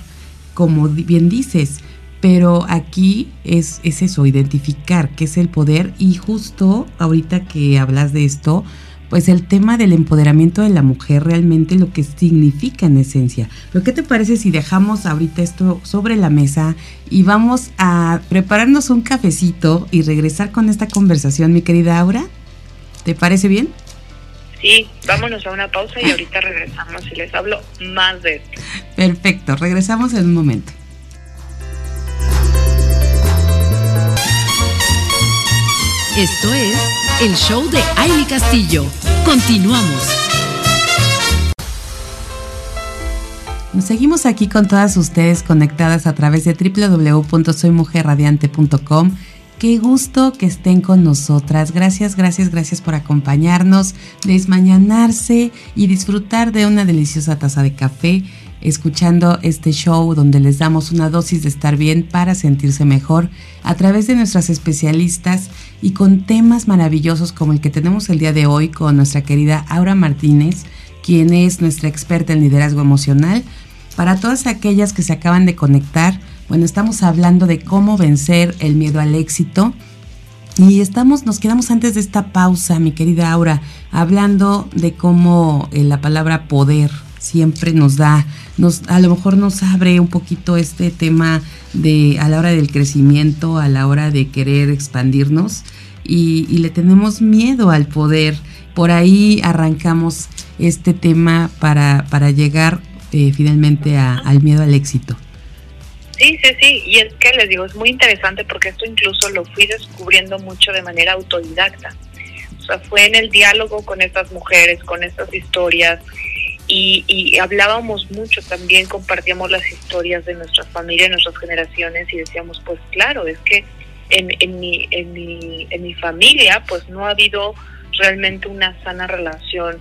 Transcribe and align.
como 0.54 0.88
bien 0.88 1.28
dices, 1.28 1.80
pero 2.20 2.66
aquí 2.68 3.32
es, 3.44 3.80
es 3.82 4.02
eso, 4.02 4.26
identificar 4.26 5.10
qué 5.10 5.24
es 5.24 5.36
el 5.36 5.48
poder 5.48 5.94
y 5.98 6.16
justo 6.16 6.86
ahorita 6.98 7.44
que 7.46 7.78
hablas 7.78 8.12
de 8.12 8.24
esto, 8.24 8.64
pues 9.10 9.28
el 9.28 9.46
tema 9.46 9.76
del 9.76 9.92
empoderamiento 9.92 10.62
de 10.62 10.70
la 10.70 10.82
mujer 10.82 11.24
realmente 11.24 11.74
lo 11.74 11.92
que 11.92 12.04
significa 12.04 12.86
en 12.86 12.96
esencia. 12.96 13.48
Pero 13.72 13.84
¿qué 13.84 13.92
te 13.92 14.04
parece 14.04 14.36
si 14.36 14.52
dejamos 14.52 15.04
ahorita 15.04 15.42
esto 15.42 15.80
sobre 15.82 16.16
la 16.16 16.30
mesa 16.30 16.76
y 17.10 17.24
vamos 17.24 17.72
a 17.76 18.20
prepararnos 18.28 18.88
un 18.88 19.02
cafecito 19.02 19.88
y 19.90 20.02
regresar 20.02 20.52
con 20.52 20.68
esta 20.68 20.86
conversación, 20.86 21.52
mi 21.52 21.62
querida 21.62 21.98
Aura? 21.98 22.24
¿Te 23.04 23.16
parece 23.16 23.48
bien? 23.48 23.68
Sí, 24.60 24.86
vámonos 25.06 25.44
a 25.44 25.50
una 25.50 25.68
pausa 25.68 26.00
y 26.00 26.10
ahorita 26.10 26.40
regresamos 26.40 27.02
y 27.10 27.16
les 27.16 27.34
hablo 27.34 27.60
más 27.80 28.22
de 28.22 28.36
esto. 28.36 28.60
Perfecto, 28.94 29.56
regresamos 29.56 30.14
en 30.14 30.26
un 30.26 30.34
momento. 30.34 30.72
Esto 36.16 36.52
es 36.52 37.09
el 37.20 37.36
show 37.36 37.70
de 37.70 37.80
Aile 37.96 38.26
Castillo. 38.26 38.84
Continuamos. 39.26 40.08
Seguimos 43.80 44.24
aquí 44.24 44.48
con 44.48 44.66
todas 44.66 44.96
ustedes 44.96 45.42
conectadas 45.42 46.06
a 46.06 46.14
través 46.14 46.44
de 46.44 46.54
www.soymujerradiante.com. 46.54 49.10
Qué 49.58 49.76
gusto 49.78 50.32
que 50.32 50.46
estén 50.46 50.80
con 50.80 51.04
nosotras. 51.04 51.72
Gracias, 51.72 52.16
gracias, 52.16 52.50
gracias 52.50 52.80
por 52.80 52.94
acompañarnos, 52.94 53.94
desmañanarse 54.24 55.52
y 55.74 55.88
disfrutar 55.88 56.52
de 56.52 56.64
una 56.64 56.86
deliciosa 56.86 57.38
taza 57.38 57.62
de 57.62 57.74
café 57.74 58.24
escuchando 58.60 59.38
este 59.42 59.72
show 59.72 60.14
donde 60.14 60.40
les 60.40 60.58
damos 60.58 60.92
una 60.92 61.10
dosis 61.10 61.42
de 61.42 61.48
estar 61.48 61.76
bien 61.76 62.06
para 62.10 62.34
sentirse 62.34 62.84
mejor 62.84 63.30
a 63.62 63.74
través 63.74 64.06
de 64.06 64.16
nuestras 64.16 64.50
especialistas 64.50 65.50
y 65.82 65.92
con 65.92 66.26
temas 66.26 66.68
maravillosos 66.68 67.32
como 67.32 67.52
el 67.52 67.60
que 67.60 67.70
tenemos 67.70 68.08
el 68.08 68.18
día 68.18 68.32
de 68.32 68.46
hoy 68.46 68.68
con 68.68 68.96
nuestra 68.96 69.22
querida 69.22 69.64
Aura 69.68 69.94
Martínez, 69.94 70.64
quien 71.02 71.32
es 71.32 71.60
nuestra 71.60 71.88
experta 71.88 72.32
en 72.32 72.40
liderazgo 72.40 72.80
emocional. 72.80 73.42
Para 73.96 74.16
todas 74.16 74.46
aquellas 74.46 74.92
que 74.92 75.02
se 75.02 75.12
acaban 75.12 75.46
de 75.46 75.56
conectar, 75.56 76.20
bueno, 76.48 76.64
estamos 76.64 77.02
hablando 77.02 77.46
de 77.46 77.60
cómo 77.60 77.96
vencer 77.96 78.54
el 78.60 78.74
miedo 78.74 79.00
al 79.00 79.14
éxito. 79.14 79.72
Y 80.58 80.80
estamos, 80.80 81.24
nos 81.24 81.38
quedamos 81.38 81.70
antes 81.70 81.94
de 81.94 82.00
esta 82.00 82.32
pausa, 82.32 82.78
mi 82.80 82.92
querida 82.92 83.30
Aura, 83.30 83.62
hablando 83.92 84.68
de 84.74 84.92
cómo 84.92 85.68
eh, 85.72 85.84
la 85.84 86.00
palabra 86.00 86.48
poder 86.48 86.90
siempre 87.20 87.72
nos 87.72 87.96
da, 87.96 88.26
nos, 88.56 88.82
a 88.88 88.98
lo 88.98 89.14
mejor 89.14 89.36
nos 89.36 89.62
abre 89.62 90.00
un 90.00 90.08
poquito 90.08 90.56
este 90.56 90.90
tema 90.90 91.40
de 91.72 92.18
a 92.18 92.28
la 92.28 92.40
hora 92.40 92.50
del 92.50 92.72
crecimiento, 92.72 93.58
a 93.58 93.68
la 93.68 93.86
hora 93.86 94.10
de 94.10 94.28
querer 94.28 94.70
expandirnos 94.70 95.62
y, 96.02 96.46
le 96.58 96.70
tenemos 96.70 97.22
miedo 97.22 97.70
al 97.70 97.86
poder. 97.86 98.36
Por 98.74 98.90
ahí 98.90 99.40
arrancamos 99.44 100.28
este 100.58 100.94
tema 100.94 101.50
para, 101.60 102.06
para 102.10 102.30
llegar 102.30 102.80
eh, 103.12 103.32
finalmente 103.32 103.96
al 103.96 104.42
miedo 104.42 104.62
al 104.62 104.74
éxito. 104.74 105.16
Sí, 106.18 106.38
sí, 106.42 106.50
sí, 106.60 106.82
y 106.86 106.98
es 106.98 107.14
que 107.14 107.30
les 107.32 107.48
digo, 107.48 107.64
es 107.64 107.74
muy 107.74 107.88
interesante 107.88 108.44
porque 108.44 108.68
esto 108.68 108.84
incluso 108.84 109.30
lo 109.30 109.44
fui 109.44 109.66
descubriendo 109.66 110.38
mucho 110.38 110.70
de 110.72 110.82
manera 110.82 111.12
autodidacta. 111.14 111.94
O 112.58 112.62
sea, 112.62 112.78
fue 112.78 113.06
en 113.06 113.14
el 113.14 113.30
diálogo 113.30 113.84
con 113.84 114.02
estas 114.02 114.30
mujeres, 114.32 114.84
con 114.84 115.02
estas 115.02 115.32
historias, 115.32 116.00
y, 116.72 117.38
hablábamos 117.38 118.10
mucho 118.10 118.40
también, 118.42 118.86
compartíamos 118.86 119.50
las 119.50 119.66
historias 119.70 120.24
de 120.24 120.34
nuestra 120.34 120.64
familia, 120.66 121.06
de 121.06 121.10
nuestras 121.10 121.36
generaciones, 121.38 122.12
y 122.12 122.18
decíamos, 122.18 122.62
pues 122.64 122.78
claro, 122.92 123.26
es 123.26 123.38
que 123.40 123.64
en, 124.10 124.30
en, 124.38 124.60
mi, 124.60 124.88
en, 124.90 125.12
mi, 125.12 125.66
en 125.70 125.82
mi 125.82 125.94
familia, 125.94 126.64
pues 126.68 126.88
no 126.88 127.06
ha 127.06 127.10
habido 127.10 127.54
realmente 127.98 128.48
una 128.48 128.80
sana 128.84 129.06
relación 129.06 129.80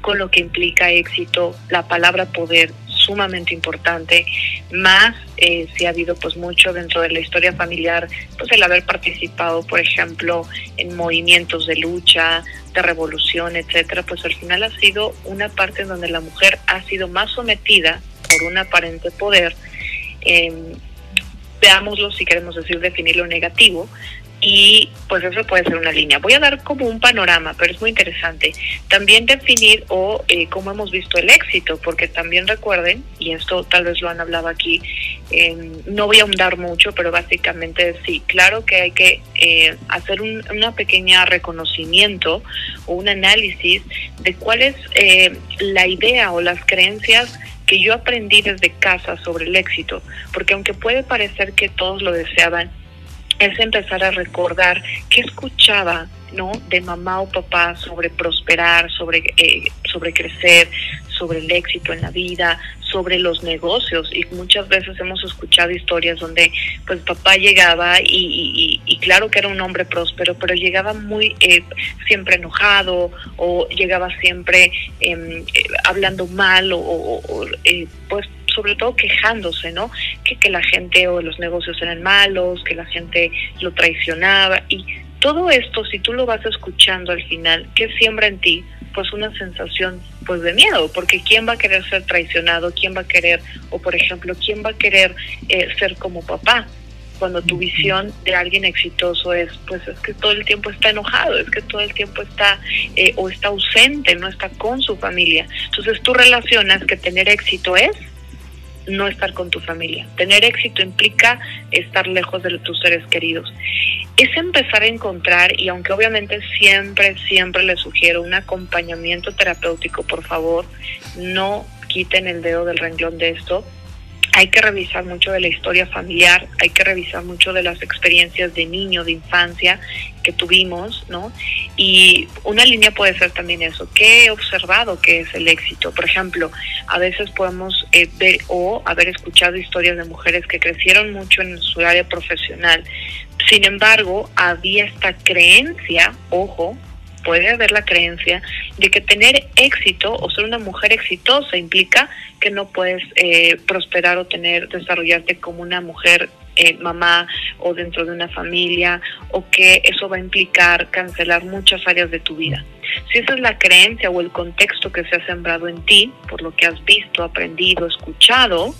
con 0.00 0.18
lo 0.18 0.30
que 0.30 0.40
implica 0.40 0.90
éxito, 0.90 1.54
la 1.68 1.86
palabra 1.86 2.26
poder, 2.26 2.72
sumamente 3.06 3.54
importante, 3.54 4.26
más 4.72 5.14
eh, 5.36 5.66
si 5.74 5.86
ha 5.86 5.90
habido 5.90 6.14
pues 6.16 6.36
mucho 6.36 6.72
dentro 6.72 7.00
de 7.00 7.10
la 7.10 7.20
historia 7.20 7.52
familiar, 7.52 8.08
pues 8.36 8.50
el 8.52 8.62
haber 8.62 8.84
participado, 8.84 9.62
por 9.62 9.80
ejemplo, 9.80 10.44
en 10.76 10.96
movimientos 10.96 11.66
de 11.66 11.76
lucha, 11.76 12.42
de 12.74 12.82
revolución, 12.82 13.56
etcétera, 13.56 14.02
pues 14.02 14.24
al 14.24 14.34
final 14.34 14.62
ha 14.64 14.70
sido 14.78 15.14
una 15.24 15.48
parte 15.48 15.82
en 15.82 15.88
donde 15.88 16.08
la 16.08 16.20
mujer 16.20 16.58
ha 16.66 16.82
sido 16.82 17.08
más 17.08 17.30
sometida 17.30 18.00
por 18.28 18.42
un 18.42 18.58
aparente 18.58 19.10
poder, 19.12 19.54
eh, 20.22 20.52
veámoslo 21.60 22.10
si 22.12 22.24
queremos 22.24 22.56
decir 22.56 22.80
definirlo 22.80 23.26
negativo, 23.26 23.88
y 24.48 24.88
pues 25.08 25.24
eso 25.24 25.44
puede 25.44 25.64
ser 25.64 25.76
una 25.76 25.90
línea. 25.90 26.20
Voy 26.20 26.34
a 26.34 26.38
dar 26.38 26.62
como 26.62 26.86
un 26.86 27.00
panorama, 27.00 27.52
pero 27.58 27.72
es 27.72 27.80
muy 27.80 27.90
interesante. 27.90 28.52
También 28.88 29.26
definir 29.26 29.84
o 29.88 30.24
eh, 30.28 30.46
cómo 30.48 30.70
hemos 30.70 30.92
visto 30.92 31.18
el 31.18 31.30
éxito, 31.30 31.80
porque 31.82 32.06
también 32.06 32.46
recuerden, 32.46 33.02
y 33.18 33.32
esto 33.32 33.64
tal 33.64 33.82
vez 33.86 34.00
lo 34.00 34.08
han 34.08 34.20
hablado 34.20 34.46
aquí, 34.46 34.80
no 35.86 36.06
voy 36.06 36.20
a 36.20 36.22
ahondar 36.22 36.58
mucho, 36.58 36.92
pero 36.92 37.10
básicamente 37.10 37.96
sí, 38.06 38.22
claro 38.26 38.64
que 38.64 38.76
hay 38.76 38.92
que 38.92 39.20
eh, 39.34 39.76
hacer 39.88 40.22
un 40.22 40.44
una 40.48 40.72
pequeña 40.76 41.24
reconocimiento 41.24 42.44
o 42.86 42.94
un 42.94 43.08
análisis 43.08 43.82
de 44.20 44.34
cuál 44.34 44.62
es 44.62 44.76
eh, 44.94 45.36
la 45.58 45.88
idea 45.88 46.30
o 46.30 46.40
las 46.40 46.64
creencias 46.64 47.36
que 47.66 47.80
yo 47.80 47.94
aprendí 47.94 48.42
desde 48.42 48.70
casa 48.70 49.16
sobre 49.24 49.46
el 49.46 49.56
éxito, 49.56 50.04
porque 50.32 50.54
aunque 50.54 50.72
puede 50.72 51.02
parecer 51.02 51.52
que 51.54 51.68
todos 51.68 52.00
lo 52.00 52.12
deseaban, 52.12 52.70
es 53.38 53.58
empezar 53.58 54.02
a 54.04 54.10
recordar 54.10 54.82
qué 55.10 55.20
escuchaba 55.20 56.06
no 56.32 56.52
de 56.68 56.80
mamá 56.80 57.20
o 57.20 57.28
papá 57.28 57.76
sobre 57.76 58.10
prosperar 58.10 58.90
sobre 58.90 59.18
eh, 59.36 59.64
sobre 59.90 60.12
crecer 60.12 60.68
sobre 61.16 61.38
el 61.38 61.50
éxito 61.50 61.92
en 61.92 62.02
la 62.02 62.10
vida 62.10 62.58
sobre 62.90 63.18
los 63.18 63.42
negocios. 63.42 64.10
Y 64.12 64.24
muchas 64.34 64.68
veces 64.68 64.98
hemos 64.98 65.22
escuchado 65.24 65.70
historias 65.70 66.18
donde 66.18 66.50
pues 66.86 67.00
papá 67.00 67.36
llegaba 67.36 67.96
y, 68.02 68.80
claro 69.00 69.30
que 69.30 69.38
era 69.38 69.48
un 69.48 69.60
hombre 69.60 69.84
próspero 69.84 70.34
pero 70.34 70.54
llegaba 70.54 70.92
muy 70.94 71.36
eh, 71.40 71.62
siempre 72.08 72.36
enojado 72.36 73.10
o 73.36 73.68
llegaba 73.68 74.08
siempre 74.20 74.72
em, 75.00 75.44
eh, 75.54 75.64
hablando 75.84 76.26
mal 76.26 76.72
o, 76.72 76.78
o 76.78 77.46
eh, 77.64 77.86
pues 78.08 78.26
sobre 78.56 78.74
todo 78.74 78.96
quejándose, 78.96 79.70
¿no? 79.70 79.92
Que, 80.24 80.34
que 80.34 80.50
la 80.50 80.62
gente 80.62 81.06
o 81.06 81.22
los 81.22 81.38
negocios 81.38 81.80
eran 81.80 82.02
malos, 82.02 82.64
que 82.64 82.74
la 82.74 82.86
gente 82.86 83.30
lo 83.60 83.72
traicionaba 83.72 84.62
y 84.68 84.84
todo 85.20 85.50
esto, 85.50 85.84
si 85.84 85.98
tú 85.98 86.12
lo 86.12 86.26
vas 86.26 86.44
escuchando 86.44 87.12
al 87.12 87.22
final, 87.24 87.68
¿qué 87.74 87.88
siembra 87.98 88.26
en 88.26 88.38
ti? 88.38 88.64
Pues 88.94 89.12
una 89.12 89.36
sensación 89.36 90.00
pues 90.26 90.42
de 90.42 90.52
miedo, 90.52 90.90
porque 90.92 91.22
¿quién 91.22 91.48
va 91.48 91.54
a 91.54 91.56
querer 91.56 91.84
ser 91.88 92.04
traicionado? 92.04 92.72
¿Quién 92.72 92.94
va 92.94 93.00
a 93.00 93.08
querer, 93.08 93.40
o 93.70 93.80
por 93.80 93.94
ejemplo, 93.94 94.34
quién 94.34 94.62
va 94.64 94.70
a 94.70 94.74
querer 94.74 95.14
eh, 95.48 95.68
ser 95.78 95.96
como 95.96 96.24
papá? 96.24 96.66
Cuando 97.18 97.40
tu 97.40 97.56
visión 97.56 98.12
de 98.24 98.34
alguien 98.34 98.66
exitoso 98.66 99.32
es, 99.32 99.50
pues 99.66 99.88
es 99.88 99.98
que 100.00 100.12
todo 100.12 100.32
el 100.32 100.44
tiempo 100.44 100.70
está 100.70 100.90
enojado, 100.90 101.38
es 101.38 101.50
que 101.50 101.62
todo 101.62 101.80
el 101.80 101.94
tiempo 101.94 102.20
está 102.20 102.60
eh, 102.94 103.14
o 103.16 103.30
está 103.30 103.48
ausente, 103.48 104.14
no 104.16 104.28
está 104.28 104.50
con 104.50 104.82
su 104.82 104.96
familia. 104.96 105.46
Entonces 105.64 106.02
tú 106.02 106.12
relacionas 106.12 106.84
que 106.84 106.96
tener 106.96 107.28
éxito 107.28 107.74
es 107.74 107.96
no 108.86 109.08
estar 109.08 109.32
con 109.32 109.50
tu 109.50 109.60
familia. 109.60 110.06
Tener 110.16 110.44
éxito 110.44 110.82
implica 110.82 111.40
estar 111.70 112.06
lejos 112.06 112.42
de 112.42 112.58
tus 112.58 112.78
seres 112.80 113.06
queridos. 113.06 113.52
Es 114.16 114.34
empezar 114.36 114.82
a 114.82 114.86
encontrar, 114.86 115.58
y 115.60 115.68
aunque 115.68 115.92
obviamente 115.92 116.40
siempre, 116.58 117.16
siempre 117.28 117.62
les 117.62 117.80
sugiero 117.80 118.22
un 118.22 118.34
acompañamiento 118.34 119.32
terapéutico, 119.32 120.02
por 120.02 120.24
favor, 120.24 120.64
no 121.16 121.66
quiten 121.88 122.26
el 122.26 122.42
dedo 122.42 122.64
del 122.64 122.78
renglón 122.78 123.18
de 123.18 123.30
esto 123.30 123.64
hay 124.36 124.48
que 124.48 124.60
revisar 124.60 125.02
mucho 125.02 125.32
de 125.32 125.40
la 125.40 125.48
historia 125.48 125.86
familiar, 125.86 126.46
hay 126.60 126.68
que 126.68 126.84
revisar 126.84 127.24
mucho 127.24 127.54
de 127.54 127.62
las 127.62 127.80
experiencias 127.80 128.52
de 128.52 128.66
niño, 128.66 129.02
de 129.02 129.12
infancia 129.12 129.80
que 130.22 130.30
tuvimos, 130.30 131.06
¿no? 131.08 131.32
Y 131.78 132.28
una 132.44 132.66
línea 132.66 132.90
puede 132.90 133.16
ser 133.16 133.30
también 133.30 133.62
eso, 133.62 133.88
¿qué 133.94 134.26
he 134.26 134.30
observado 134.30 135.00
que 135.00 135.20
es 135.20 135.34
el 135.34 135.48
éxito? 135.48 135.90
Por 135.90 136.04
ejemplo, 136.04 136.52
a 136.86 136.98
veces 136.98 137.30
podemos 137.30 137.86
eh, 137.92 138.10
ver 138.18 138.40
o 138.48 138.82
haber 138.84 139.08
escuchado 139.08 139.56
historias 139.56 139.96
de 139.96 140.04
mujeres 140.04 140.46
que 140.46 140.60
crecieron 140.60 141.14
mucho 141.14 141.40
en 141.40 141.56
su 141.56 141.80
área 141.80 142.06
profesional, 142.06 142.84
sin 143.48 143.64
embargo, 143.64 144.28
había 144.36 144.84
esta 144.84 145.14
creencia, 145.14 146.12
ojo, 146.28 146.76
puede 147.26 147.50
haber 147.50 147.72
la 147.72 147.84
creencia 147.84 148.40
de 148.78 148.88
que 148.88 149.00
tener 149.00 149.48
éxito 149.56 150.14
o 150.14 150.30
ser 150.30 150.44
una 150.44 150.58
mujer 150.58 150.92
exitosa 150.92 151.56
implica 151.56 152.08
que 152.40 152.50
no 152.50 152.68
puedes 152.68 153.02
eh, 153.16 153.56
prosperar 153.66 154.16
o 154.16 154.26
tener, 154.26 154.68
desarrollarte 154.68 155.38
como 155.40 155.62
una 155.62 155.80
mujer 155.80 156.30
eh, 156.54 156.74
mamá 156.74 157.26
o 157.58 157.74
dentro 157.74 158.06
de 158.06 158.12
una 158.12 158.28
familia 158.28 159.00
o 159.32 159.44
que 159.50 159.82
eso 159.82 160.08
va 160.08 160.16
a 160.16 160.20
implicar 160.20 160.88
cancelar 160.90 161.44
muchas 161.44 161.84
áreas 161.86 162.12
de 162.12 162.20
tu 162.20 162.36
vida. 162.36 162.64
Si 163.12 163.18
esa 163.18 163.34
es 163.34 163.40
la 163.40 163.58
creencia 163.58 164.08
o 164.08 164.20
el 164.20 164.30
contexto 164.30 164.92
que 164.92 165.04
se 165.04 165.16
ha 165.16 165.26
sembrado 165.26 165.66
en 165.66 165.84
ti, 165.84 166.12
por 166.28 166.40
lo 166.40 166.54
que 166.54 166.66
has 166.66 166.82
visto, 166.84 167.24
aprendido, 167.24 167.86
escuchado, 167.86 168.72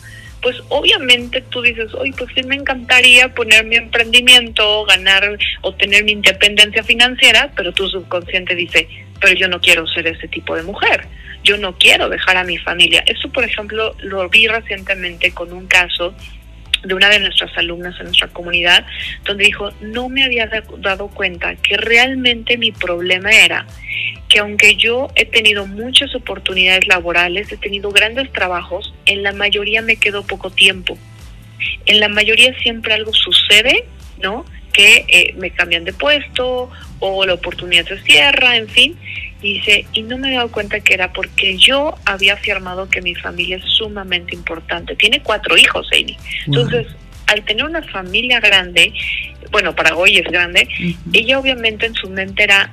pues 0.47 0.63
obviamente 0.69 1.43
tú 1.51 1.61
dices, 1.61 1.93
oye, 1.95 2.15
pues 2.17 2.31
sí 2.33 2.41
me 2.45 2.55
encantaría 2.55 3.35
poner 3.35 3.65
mi 3.65 3.75
emprendimiento, 3.75 4.85
ganar 4.85 5.37
o 5.63 5.75
tener 5.75 6.05
mi 6.05 6.13
independencia 6.13 6.85
financiera, 6.85 7.51
pero 7.57 7.73
tu 7.73 7.89
subconsciente 7.89 8.55
dice, 8.55 8.89
pero 9.21 9.35
yo 9.35 9.49
no 9.49 9.61
quiero 9.61 9.89
ser 9.89 10.07
ese 10.07 10.29
tipo 10.29 10.55
de 10.55 10.63
mujer, 10.63 11.09
yo 11.43 11.57
no 11.57 11.77
quiero 11.77 12.09
dejar 12.09 12.37
a 12.37 12.45
mi 12.45 12.59
familia. 12.59 13.03
Eso, 13.09 13.29
por 13.31 13.43
ejemplo, 13.43 13.97
lo 14.05 14.29
vi 14.29 14.47
recientemente 14.47 15.33
con 15.33 15.53
un 15.53 15.67
caso 15.67 16.15
de 16.83 16.95
una 16.95 17.09
de 17.09 17.21
nuestras 17.21 17.57
alumnas 17.57 17.95
en 17.99 18.07
nuestra 18.07 18.29
comunidad, 18.29 18.87
donde 19.25 19.45
dijo, 19.45 19.71
no 19.81 20.09
me 20.09 20.25
había 20.25 20.49
dado 20.79 21.09
cuenta 21.09 21.55
que 21.57 21.77
realmente 21.77 22.57
mi 22.57 22.73
problema 22.73 23.31
era 23.31 23.67
que 24.29 24.41
aunque 24.41 24.77
yo 24.77 25.09
he 25.15 25.25
tenido 25.25 25.67
muchas 25.67 26.15
oportunidades 26.15 26.87
laborales, 26.89 27.51
he 27.53 27.57
tenido 27.57 27.91
grandes 27.91 28.33
trabajos, 28.33 28.93
en 29.07 29.23
la 29.23 29.33
mayoría 29.33 29.83
me 29.83 29.97
quedo 29.97 30.27
poco 30.27 30.51
tiempo. 30.51 30.99
En 31.87 32.01
la 32.01 32.09
mayoría 32.09 32.57
siempre 32.59 32.95
algo 32.95 33.13
sucede, 33.13 33.87
¿no? 34.21 34.45
Que 34.73 35.05
eh, 35.09 35.35
me 35.39 35.51
cambian 35.51 35.85
de 35.85 35.93
puesto 35.93 36.71
o 36.99 37.25
la 37.25 37.35
oportunidad 37.35 37.87
se 37.87 37.99
cierra, 38.03 38.57
en 38.57 38.69
fin. 38.69 38.99
Dice, 39.41 39.87
y 39.93 40.03
no 40.03 40.17
me 40.17 40.33
he 40.33 40.37
dado 40.37 40.51
cuenta 40.51 40.81
que 40.81 40.95
era 40.95 41.13
porque 41.13 41.59
yo 41.59 41.95
había 42.05 42.35
afirmado 42.35 42.89
que 42.89 43.03
mi 43.03 43.15
familia 43.15 43.59
es 43.59 43.65
sumamente 43.65 44.35
importante. 44.35 44.97
Tiene 44.97 45.21
cuatro 45.21 45.57
hijos, 45.57 45.89
Amy. 45.93 46.17
Entonces, 46.47 46.87
al 47.27 47.45
tener 47.45 47.65
una 47.65 47.83
familia 47.83 48.41
grande, 48.41 48.93
bueno, 49.51 49.75
para 49.75 49.97
hoy 49.97 50.17
es 50.17 50.25
grande, 50.25 50.69
ella 51.13 51.39
obviamente 51.39 51.87
en 51.87 51.95
su 51.95 52.09
mente 52.09 52.45
era, 52.45 52.71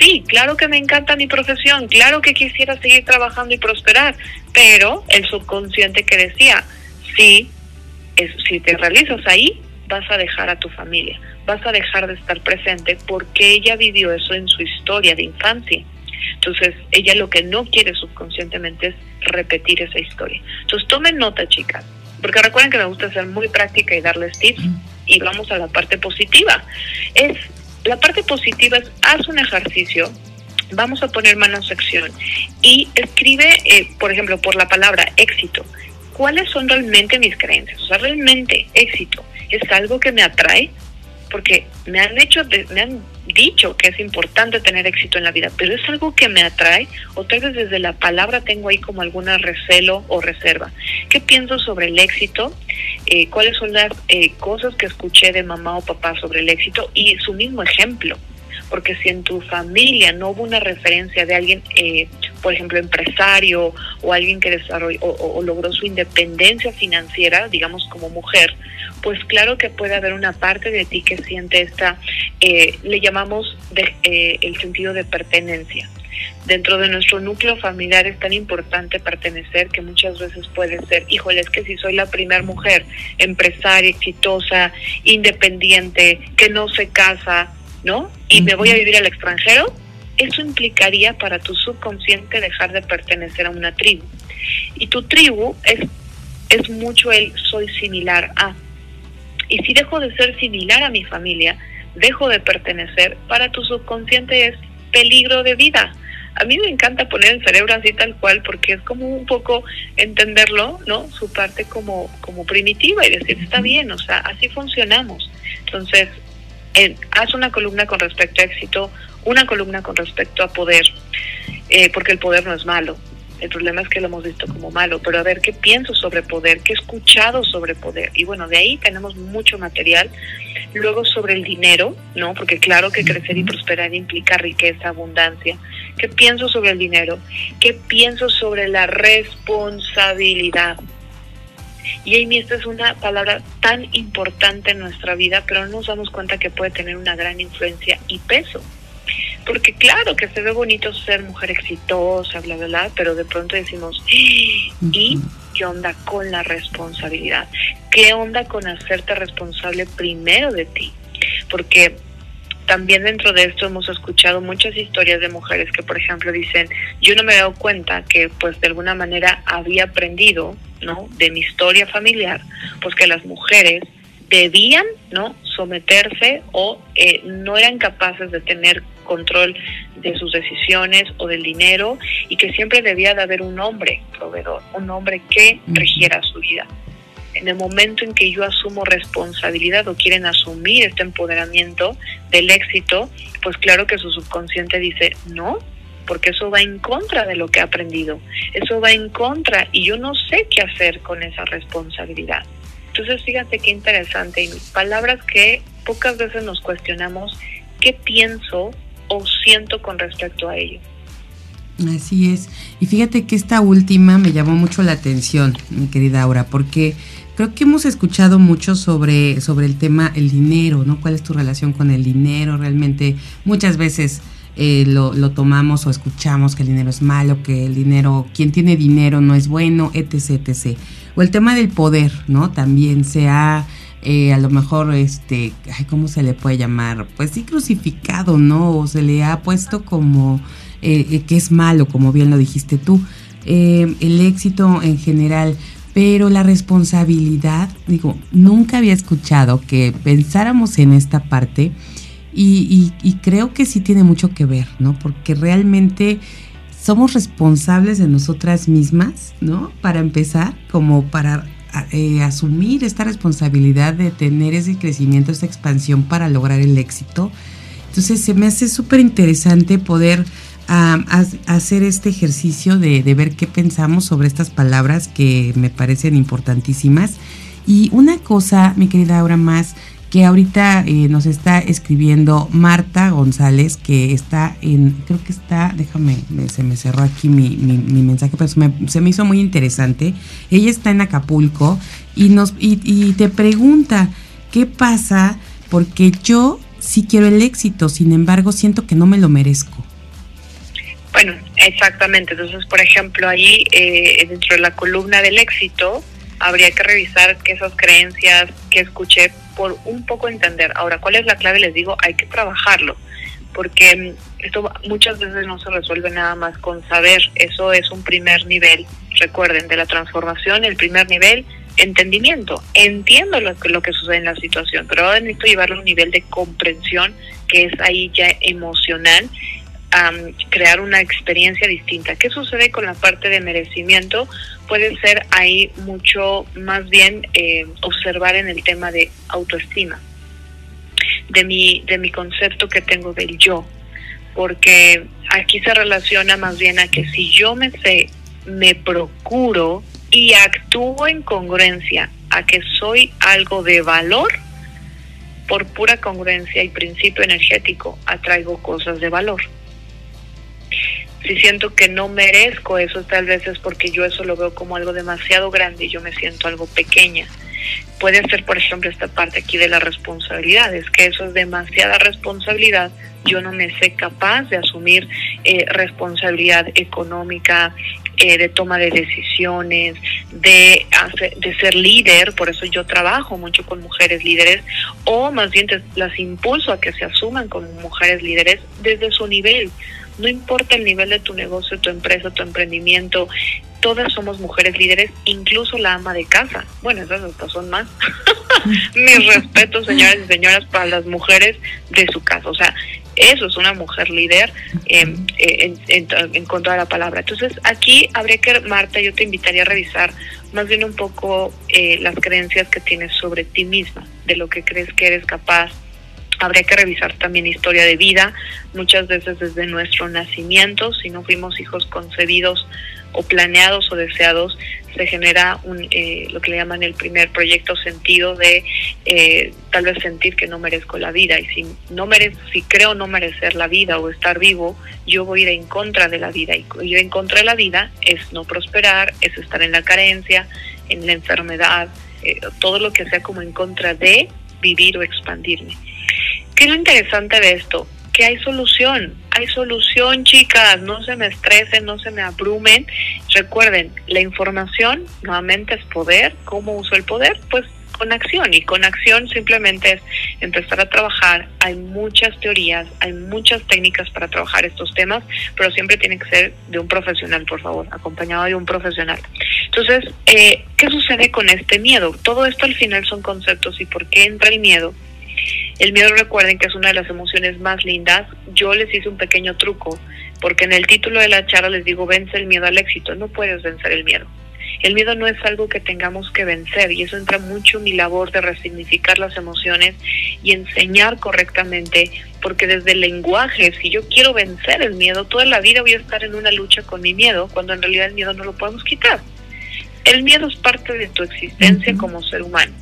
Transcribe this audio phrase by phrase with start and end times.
[0.00, 4.16] sí, claro que me encanta mi profesión, claro que quisiera seguir trabajando y prosperar,
[4.52, 6.64] pero el subconsciente que decía,
[7.16, 7.50] sí,
[8.16, 12.14] es, si te realizas ahí, vas a dejar a tu familia, vas a dejar de
[12.14, 15.84] estar presente porque ella vivió eso en su historia de infancia.
[16.34, 20.40] Entonces, ella lo que no quiere subconscientemente es repetir esa historia.
[20.62, 21.84] Entonces, tomen nota, chicas,
[22.20, 24.62] porque recuerden que me gusta ser muy práctica y darles tips
[25.06, 26.62] y vamos a la parte positiva.
[27.14, 27.38] Es
[27.86, 30.10] la parte positiva es haz un ejercicio,
[30.72, 32.10] vamos a poner mano sección
[32.60, 35.64] y escribe, eh, por ejemplo, por la palabra éxito.
[36.12, 37.80] ¿Cuáles son realmente mis creencias?
[37.80, 40.70] O sea, realmente éxito es algo que me atrae,
[41.30, 45.50] porque me han hecho, me han dicho que es importante tener éxito en la vida,
[45.56, 49.02] pero es algo que me atrae o tal vez desde la palabra tengo ahí como
[49.02, 50.72] alguna recelo o reserva.
[51.08, 52.54] ¿Qué pienso sobre el éxito?
[53.06, 56.90] Eh, ¿Cuáles son las eh, cosas que escuché de mamá o papá sobre el éxito?
[56.94, 58.16] Y su mismo ejemplo
[58.68, 62.08] porque si en tu familia no hubo una referencia de alguien, eh,
[62.42, 68.54] por ejemplo, empresario o alguien que desarrolló o, logró su independencia financiera, digamos como mujer,
[69.06, 71.96] pues claro que puede haber una parte de ti que siente esta,
[72.40, 75.88] eh, le llamamos de, eh, el sentido de pertenencia.
[76.44, 81.38] Dentro de nuestro núcleo familiar es tan importante pertenecer que muchas veces puede ser, híjole,
[81.38, 82.84] es que si soy la primera mujer,
[83.18, 84.72] empresaria, exitosa,
[85.04, 88.10] independiente, que no se casa, ¿no?
[88.28, 89.72] Y me voy a vivir al extranjero,
[90.16, 94.04] eso implicaría para tu subconsciente dejar de pertenecer a una tribu.
[94.74, 95.88] Y tu tribu es,
[96.48, 98.56] es mucho el soy similar a.
[99.48, 101.56] Y si dejo de ser similar a mi familia,
[101.94, 104.56] dejo de pertenecer, para tu subconsciente es
[104.92, 105.92] peligro de vida.
[106.34, 109.64] A mí me encanta poner el cerebro así tal cual porque es como un poco
[109.96, 111.10] entenderlo, ¿no?
[111.10, 115.30] Su parte como, como primitiva y decir, está bien, o sea, así funcionamos.
[115.60, 116.08] Entonces,
[117.12, 118.90] haz una columna con respecto a éxito,
[119.24, 120.84] una columna con respecto a poder,
[121.70, 122.98] eh, porque el poder no es malo.
[123.40, 126.22] El problema es que lo hemos visto como malo, pero a ver qué pienso sobre
[126.22, 128.10] poder, qué he escuchado sobre poder.
[128.14, 130.10] Y bueno, de ahí tenemos mucho material.
[130.72, 132.34] Luego sobre el dinero, ¿no?
[132.34, 135.58] Porque claro que crecer y prosperar implica riqueza, abundancia.
[135.98, 137.18] ¿Qué pienso sobre el dinero?
[137.60, 140.76] ¿Qué pienso sobre la responsabilidad?
[142.04, 146.10] Y Amy, esta es una palabra tan importante en nuestra vida, pero no nos damos
[146.10, 148.62] cuenta que puede tener una gran influencia y peso.
[149.46, 153.54] Porque claro que se ve bonito ser mujer exitosa, bla, bla, bla, pero de pronto
[153.56, 154.72] decimos, ¿y
[155.54, 157.48] qué onda con la responsabilidad?
[157.90, 160.92] ¿Qué onda con hacerte responsable primero de ti?
[161.48, 161.96] Porque
[162.66, 166.68] también dentro de esto hemos escuchado muchas historias de mujeres que, por ejemplo, dicen,
[167.00, 171.08] yo no me he dado cuenta que, pues, de alguna manera había aprendido, ¿no?
[171.16, 172.40] De mi historia familiar,
[172.82, 173.82] pues que las mujeres
[174.28, 175.36] debían, ¿no?
[175.56, 179.56] Someterse o eh, no eran capaces de tener control
[179.96, 184.62] de sus decisiones o del dinero y que siempre debía de haber un hombre proveedor,
[184.74, 186.66] un hombre que regiera su vida
[187.36, 191.96] en el momento en que yo asumo responsabilidad o quieren asumir este empoderamiento
[192.30, 193.10] del éxito,
[193.42, 195.58] pues claro que su subconsciente dice, no,
[196.06, 198.20] porque eso va en contra de lo que he aprendido,
[198.54, 202.42] eso va en contra y yo no sé qué hacer con esa responsabilidad.
[202.88, 207.38] Entonces fíjate qué interesante, y palabras que pocas veces nos cuestionamos
[207.80, 208.70] qué pienso
[209.08, 210.80] o siento con respecto a ello.
[211.94, 212.48] Así es.
[212.80, 216.94] Y fíjate que esta última me llamó mucho la atención, mi querida Aura, porque
[217.36, 220.98] Creo que hemos escuchado mucho sobre, sobre el tema el dinero, ¿no?
[221.02, 222.56] ¿Cuál es tu relación con el dinero?
[222.56, 224.22] Realmente muchas veces
[224.56, 228.74] eh, lo, tomamos o escuchamos que el dinero es malo, que el dinero, quien tiene
[228.74, 230.78] dinero no es bueno, etc, etc.
[231.14, 232.50] O el tema del poder, ¿no?
[232.50, 233.66] También se ha...
[234.02, 235.52] Eh, a lo mejor, este,
[235.88, 237.06] ¿cómo se le puede llamar?
[237.16, 238.76] Pues sí, crucificado, ¿no?
[238.76, 240.40] O se le ha puesto como
[240.82, 243.00] eh, que es malo, como bien lo dijiste tú.
[243.44, 245.56] el éxito en general,
[245.94, 251.72] pero la responsabilidad, digo, nunca había escuchado que pensáramos en esta parte
[252.36, 254.98] y, creo que sí tiene mucho que ver, ¿no?
[254.98, 256.20] Porque realmente
[256.78, 259.72] somos responsables de nosotras mismas, ¿no?
[259.80, 261.46] Para empezar, como para
[261.90, 267.30] eh, asumir esta responsabilidad de tener ese crecimiento, esa expansión para lograr el éxito.
[267.88, 270.24] Entonces se me hace súper interesante poder
[270.68, 271.04] a,
[271.46, 277.14] hacer este ejercicio de, ver qué pensamos sobre estas palabras que me parecen importantísimas.
[277.66, 279.74] Y una cosa, mi querida Aura, más
[280.16, 286.16] que ahorita eh, nos está escribiendo Marta González, que está en, creo que está, déjame,
[286.50, 290.14] se me cerró aquí mi, mensaje, pero se me, se me, hizo muy interesante.
[290.50, 291.78] Ella está en Acapulco
[292.14, 294.08] y, nos, y, y te pregunta,
[294.52, 295.38] ¿qué pasa?
[295.68, 299.84] Porque yo sí quiero el éxito, sin embargo siento que no me lo merezco.
[301.12, 302.32] Bueno, exactamente.
[302.32, 306.02] Entonces, por ejemplo, ahí eh, dentro de la columna del éxito,
[306.38, 310.72] habría que revisar que esas creencias que escuché por un poco entender.
[310.76, 311.58] Ahora, ¿cuál es la clave?
[311.60, 312.96] Les digo, hay que trabajarlo,
[313.52, 317.20] porque mm, esto muchas veces no se resuelve nada más con saber.
[317.34, 318.86] Eso es un primer nivel.
[319.18, 322.62] Recuerden, de la transformación, el primer nivel, entendimiento.
[322.74, 325.84] Entiendo lo que, lo que sucede en la situación, pero ahora necesito llevarlo a un
[325.84, 327.14] nivel de comprensión
[327.48, 329.28] que es ahí ya emocional
[330.50, 332.16] crear una experiencia distinta.
[332.16, 334.28] ¿Qué sucede con la parte de merecimiento?
[334.68, 340.00] Puede ser ahí mucho más bien eh, observar en el tema de autoestima.
[341.28, 343.66] de mi, de mi concepto que tengo del yo,
[344.34, 348.08] porque aquí se relaciona más bien a que si yo me sé,
[348.46, 354.32] me procuro y actúo en congruencia a que soy algo de valor,
[355.48, 359.40] por pura congruencia y principio energético atraigo cosas de valor.
[361.22, 364.76] Si siento que no merezco eso, tal vez es porque yo eso lo veo como
[364.76, 367.26] algo demasiado grande y yo me siento algo pequeña.
[367.98, 371.98] Puede ser, por ejemplo, esta parte aquí de la responsabilidad, es que eso es demasiada
[371.98, 372.90] responsabilidad,
[373.24, 375.08] yo no me sé capaz de asumir
[375.44, 377.74] eh, responsabilidad económica,
[378.18, 379.96] eh, de toma de decisiones,
[380.30, 380.86] de,
[381.36, 384.62] de ser líder, por eso yo trabajo mucho con mujeres líderes,
[385.04, 389.70] o más bien las impulso a que se asuman como mujeres líderes desde su nivel.
[390.18, 393.28] No importa el nivel de tu negocio, tu empresa, tu emprendimiento,
[393.80, 396.64] todas somos mujeres líderes, incluso la ama de casa.
[396.82, 397.86] Bueno, esas hasta son más.
[398.94, 401.56] Mis respetos, señores y señoras, para las mujeres
[401.90, 402.48] de su casa.
[402.48, 402.74] O sea,
[403.16, 404.52] eso es una mujer líder
[404.86, 407.20] em, en, en, contra de la palabra.
[407.20, 410.12] Entonces, aquí habría que, Marta, yo te invitaría a revisar
[410.52, 414.62] más bien un poco eh, las creencias que tienes sobre ti misma, de lo que
[414.62, 415.72] crees que eres capaz.
[416.38, 418.32] Habría que revisar también historia de vida,
[418.74, 422.66] muchas veces desde nuestro nacimiento, si no fuimos hijos concebidos
[423.12, 424.58] o planeados o deseados,
[424.96, 428.64] se genera un, eh, lo que le llaman el primer proyecto sentido de
[429.04, 431.38] eh, tal vez sentir que no merezco la vida.
[431.38, 435.40] Y si no merezco, si creo no merecer la vida o estar vivo, yo voy
[435.40, 436.56] a ir en contra de la vida.
[436.56, 440.48] Y ir en contra de la vida es no prosperar, es estar en la carencia,
[440.88, 441.88] en la enfermedad,
[442.22, 444.28] eh, todo lo que sea como en contra de
[444.62, 445.76] vivir o expandirme.
[446.56, 447.86] ¿Qué es lo interesante de esto?
[448.16, 452.86] que hay solución, hay solución chicas, no se me estresen, no se me abrumen.
[453.34, 457.38] Recuerden, la información nuevamente es poder, ¿cómo uso el poder?
[457.50, 457.66] Pues
[457.98, 460.02] con acción y con acción simplemente es
[460.40, 461.46] empezar a trabajar.
[461.60, 465.22] Hay muchas teorías, hay muchas técnicas para trabajar estos temas,
[465.54, 469.20] pero siempre tiene que ser de un profesional, por favor, acompañado de un profesional.
[469.66, 472.14] Entonces, eh, ¿qué sucede con este miedo?
[472.22, 474.94] Todo esto al final son conceptos y por qué entra el miedo
[475.78, 478.26] el miedo recuerden que es una de las emociones más lindas.
[478.54, 479.98] Yo les hice un pequeño truco,
[480.40, 483.14] porque en el título de la charla les digo, vence el miedo al éxito.
[483.14, 484.26] No puedes vencer el miedo.
[484.82, 487.92] El miedo no es algo que tengamos que vencer y eso entra mucho en mi
[487.92, 489.94] labor de resignificar las emociones
[490.42, 492.10] y enseñar correctamente,
[492.42, 495.98] porque desde el lenguaje, si yo quiero vencer el miedo, toda la vida voy a
[495.98, 498.84] estar en una lucha con mi miedo, cuando en realidad el miedo no lo podemos
[498.84, 499.20] quitar.
[500.04, 502.72] El miedo es parte de tu existencia como ser humano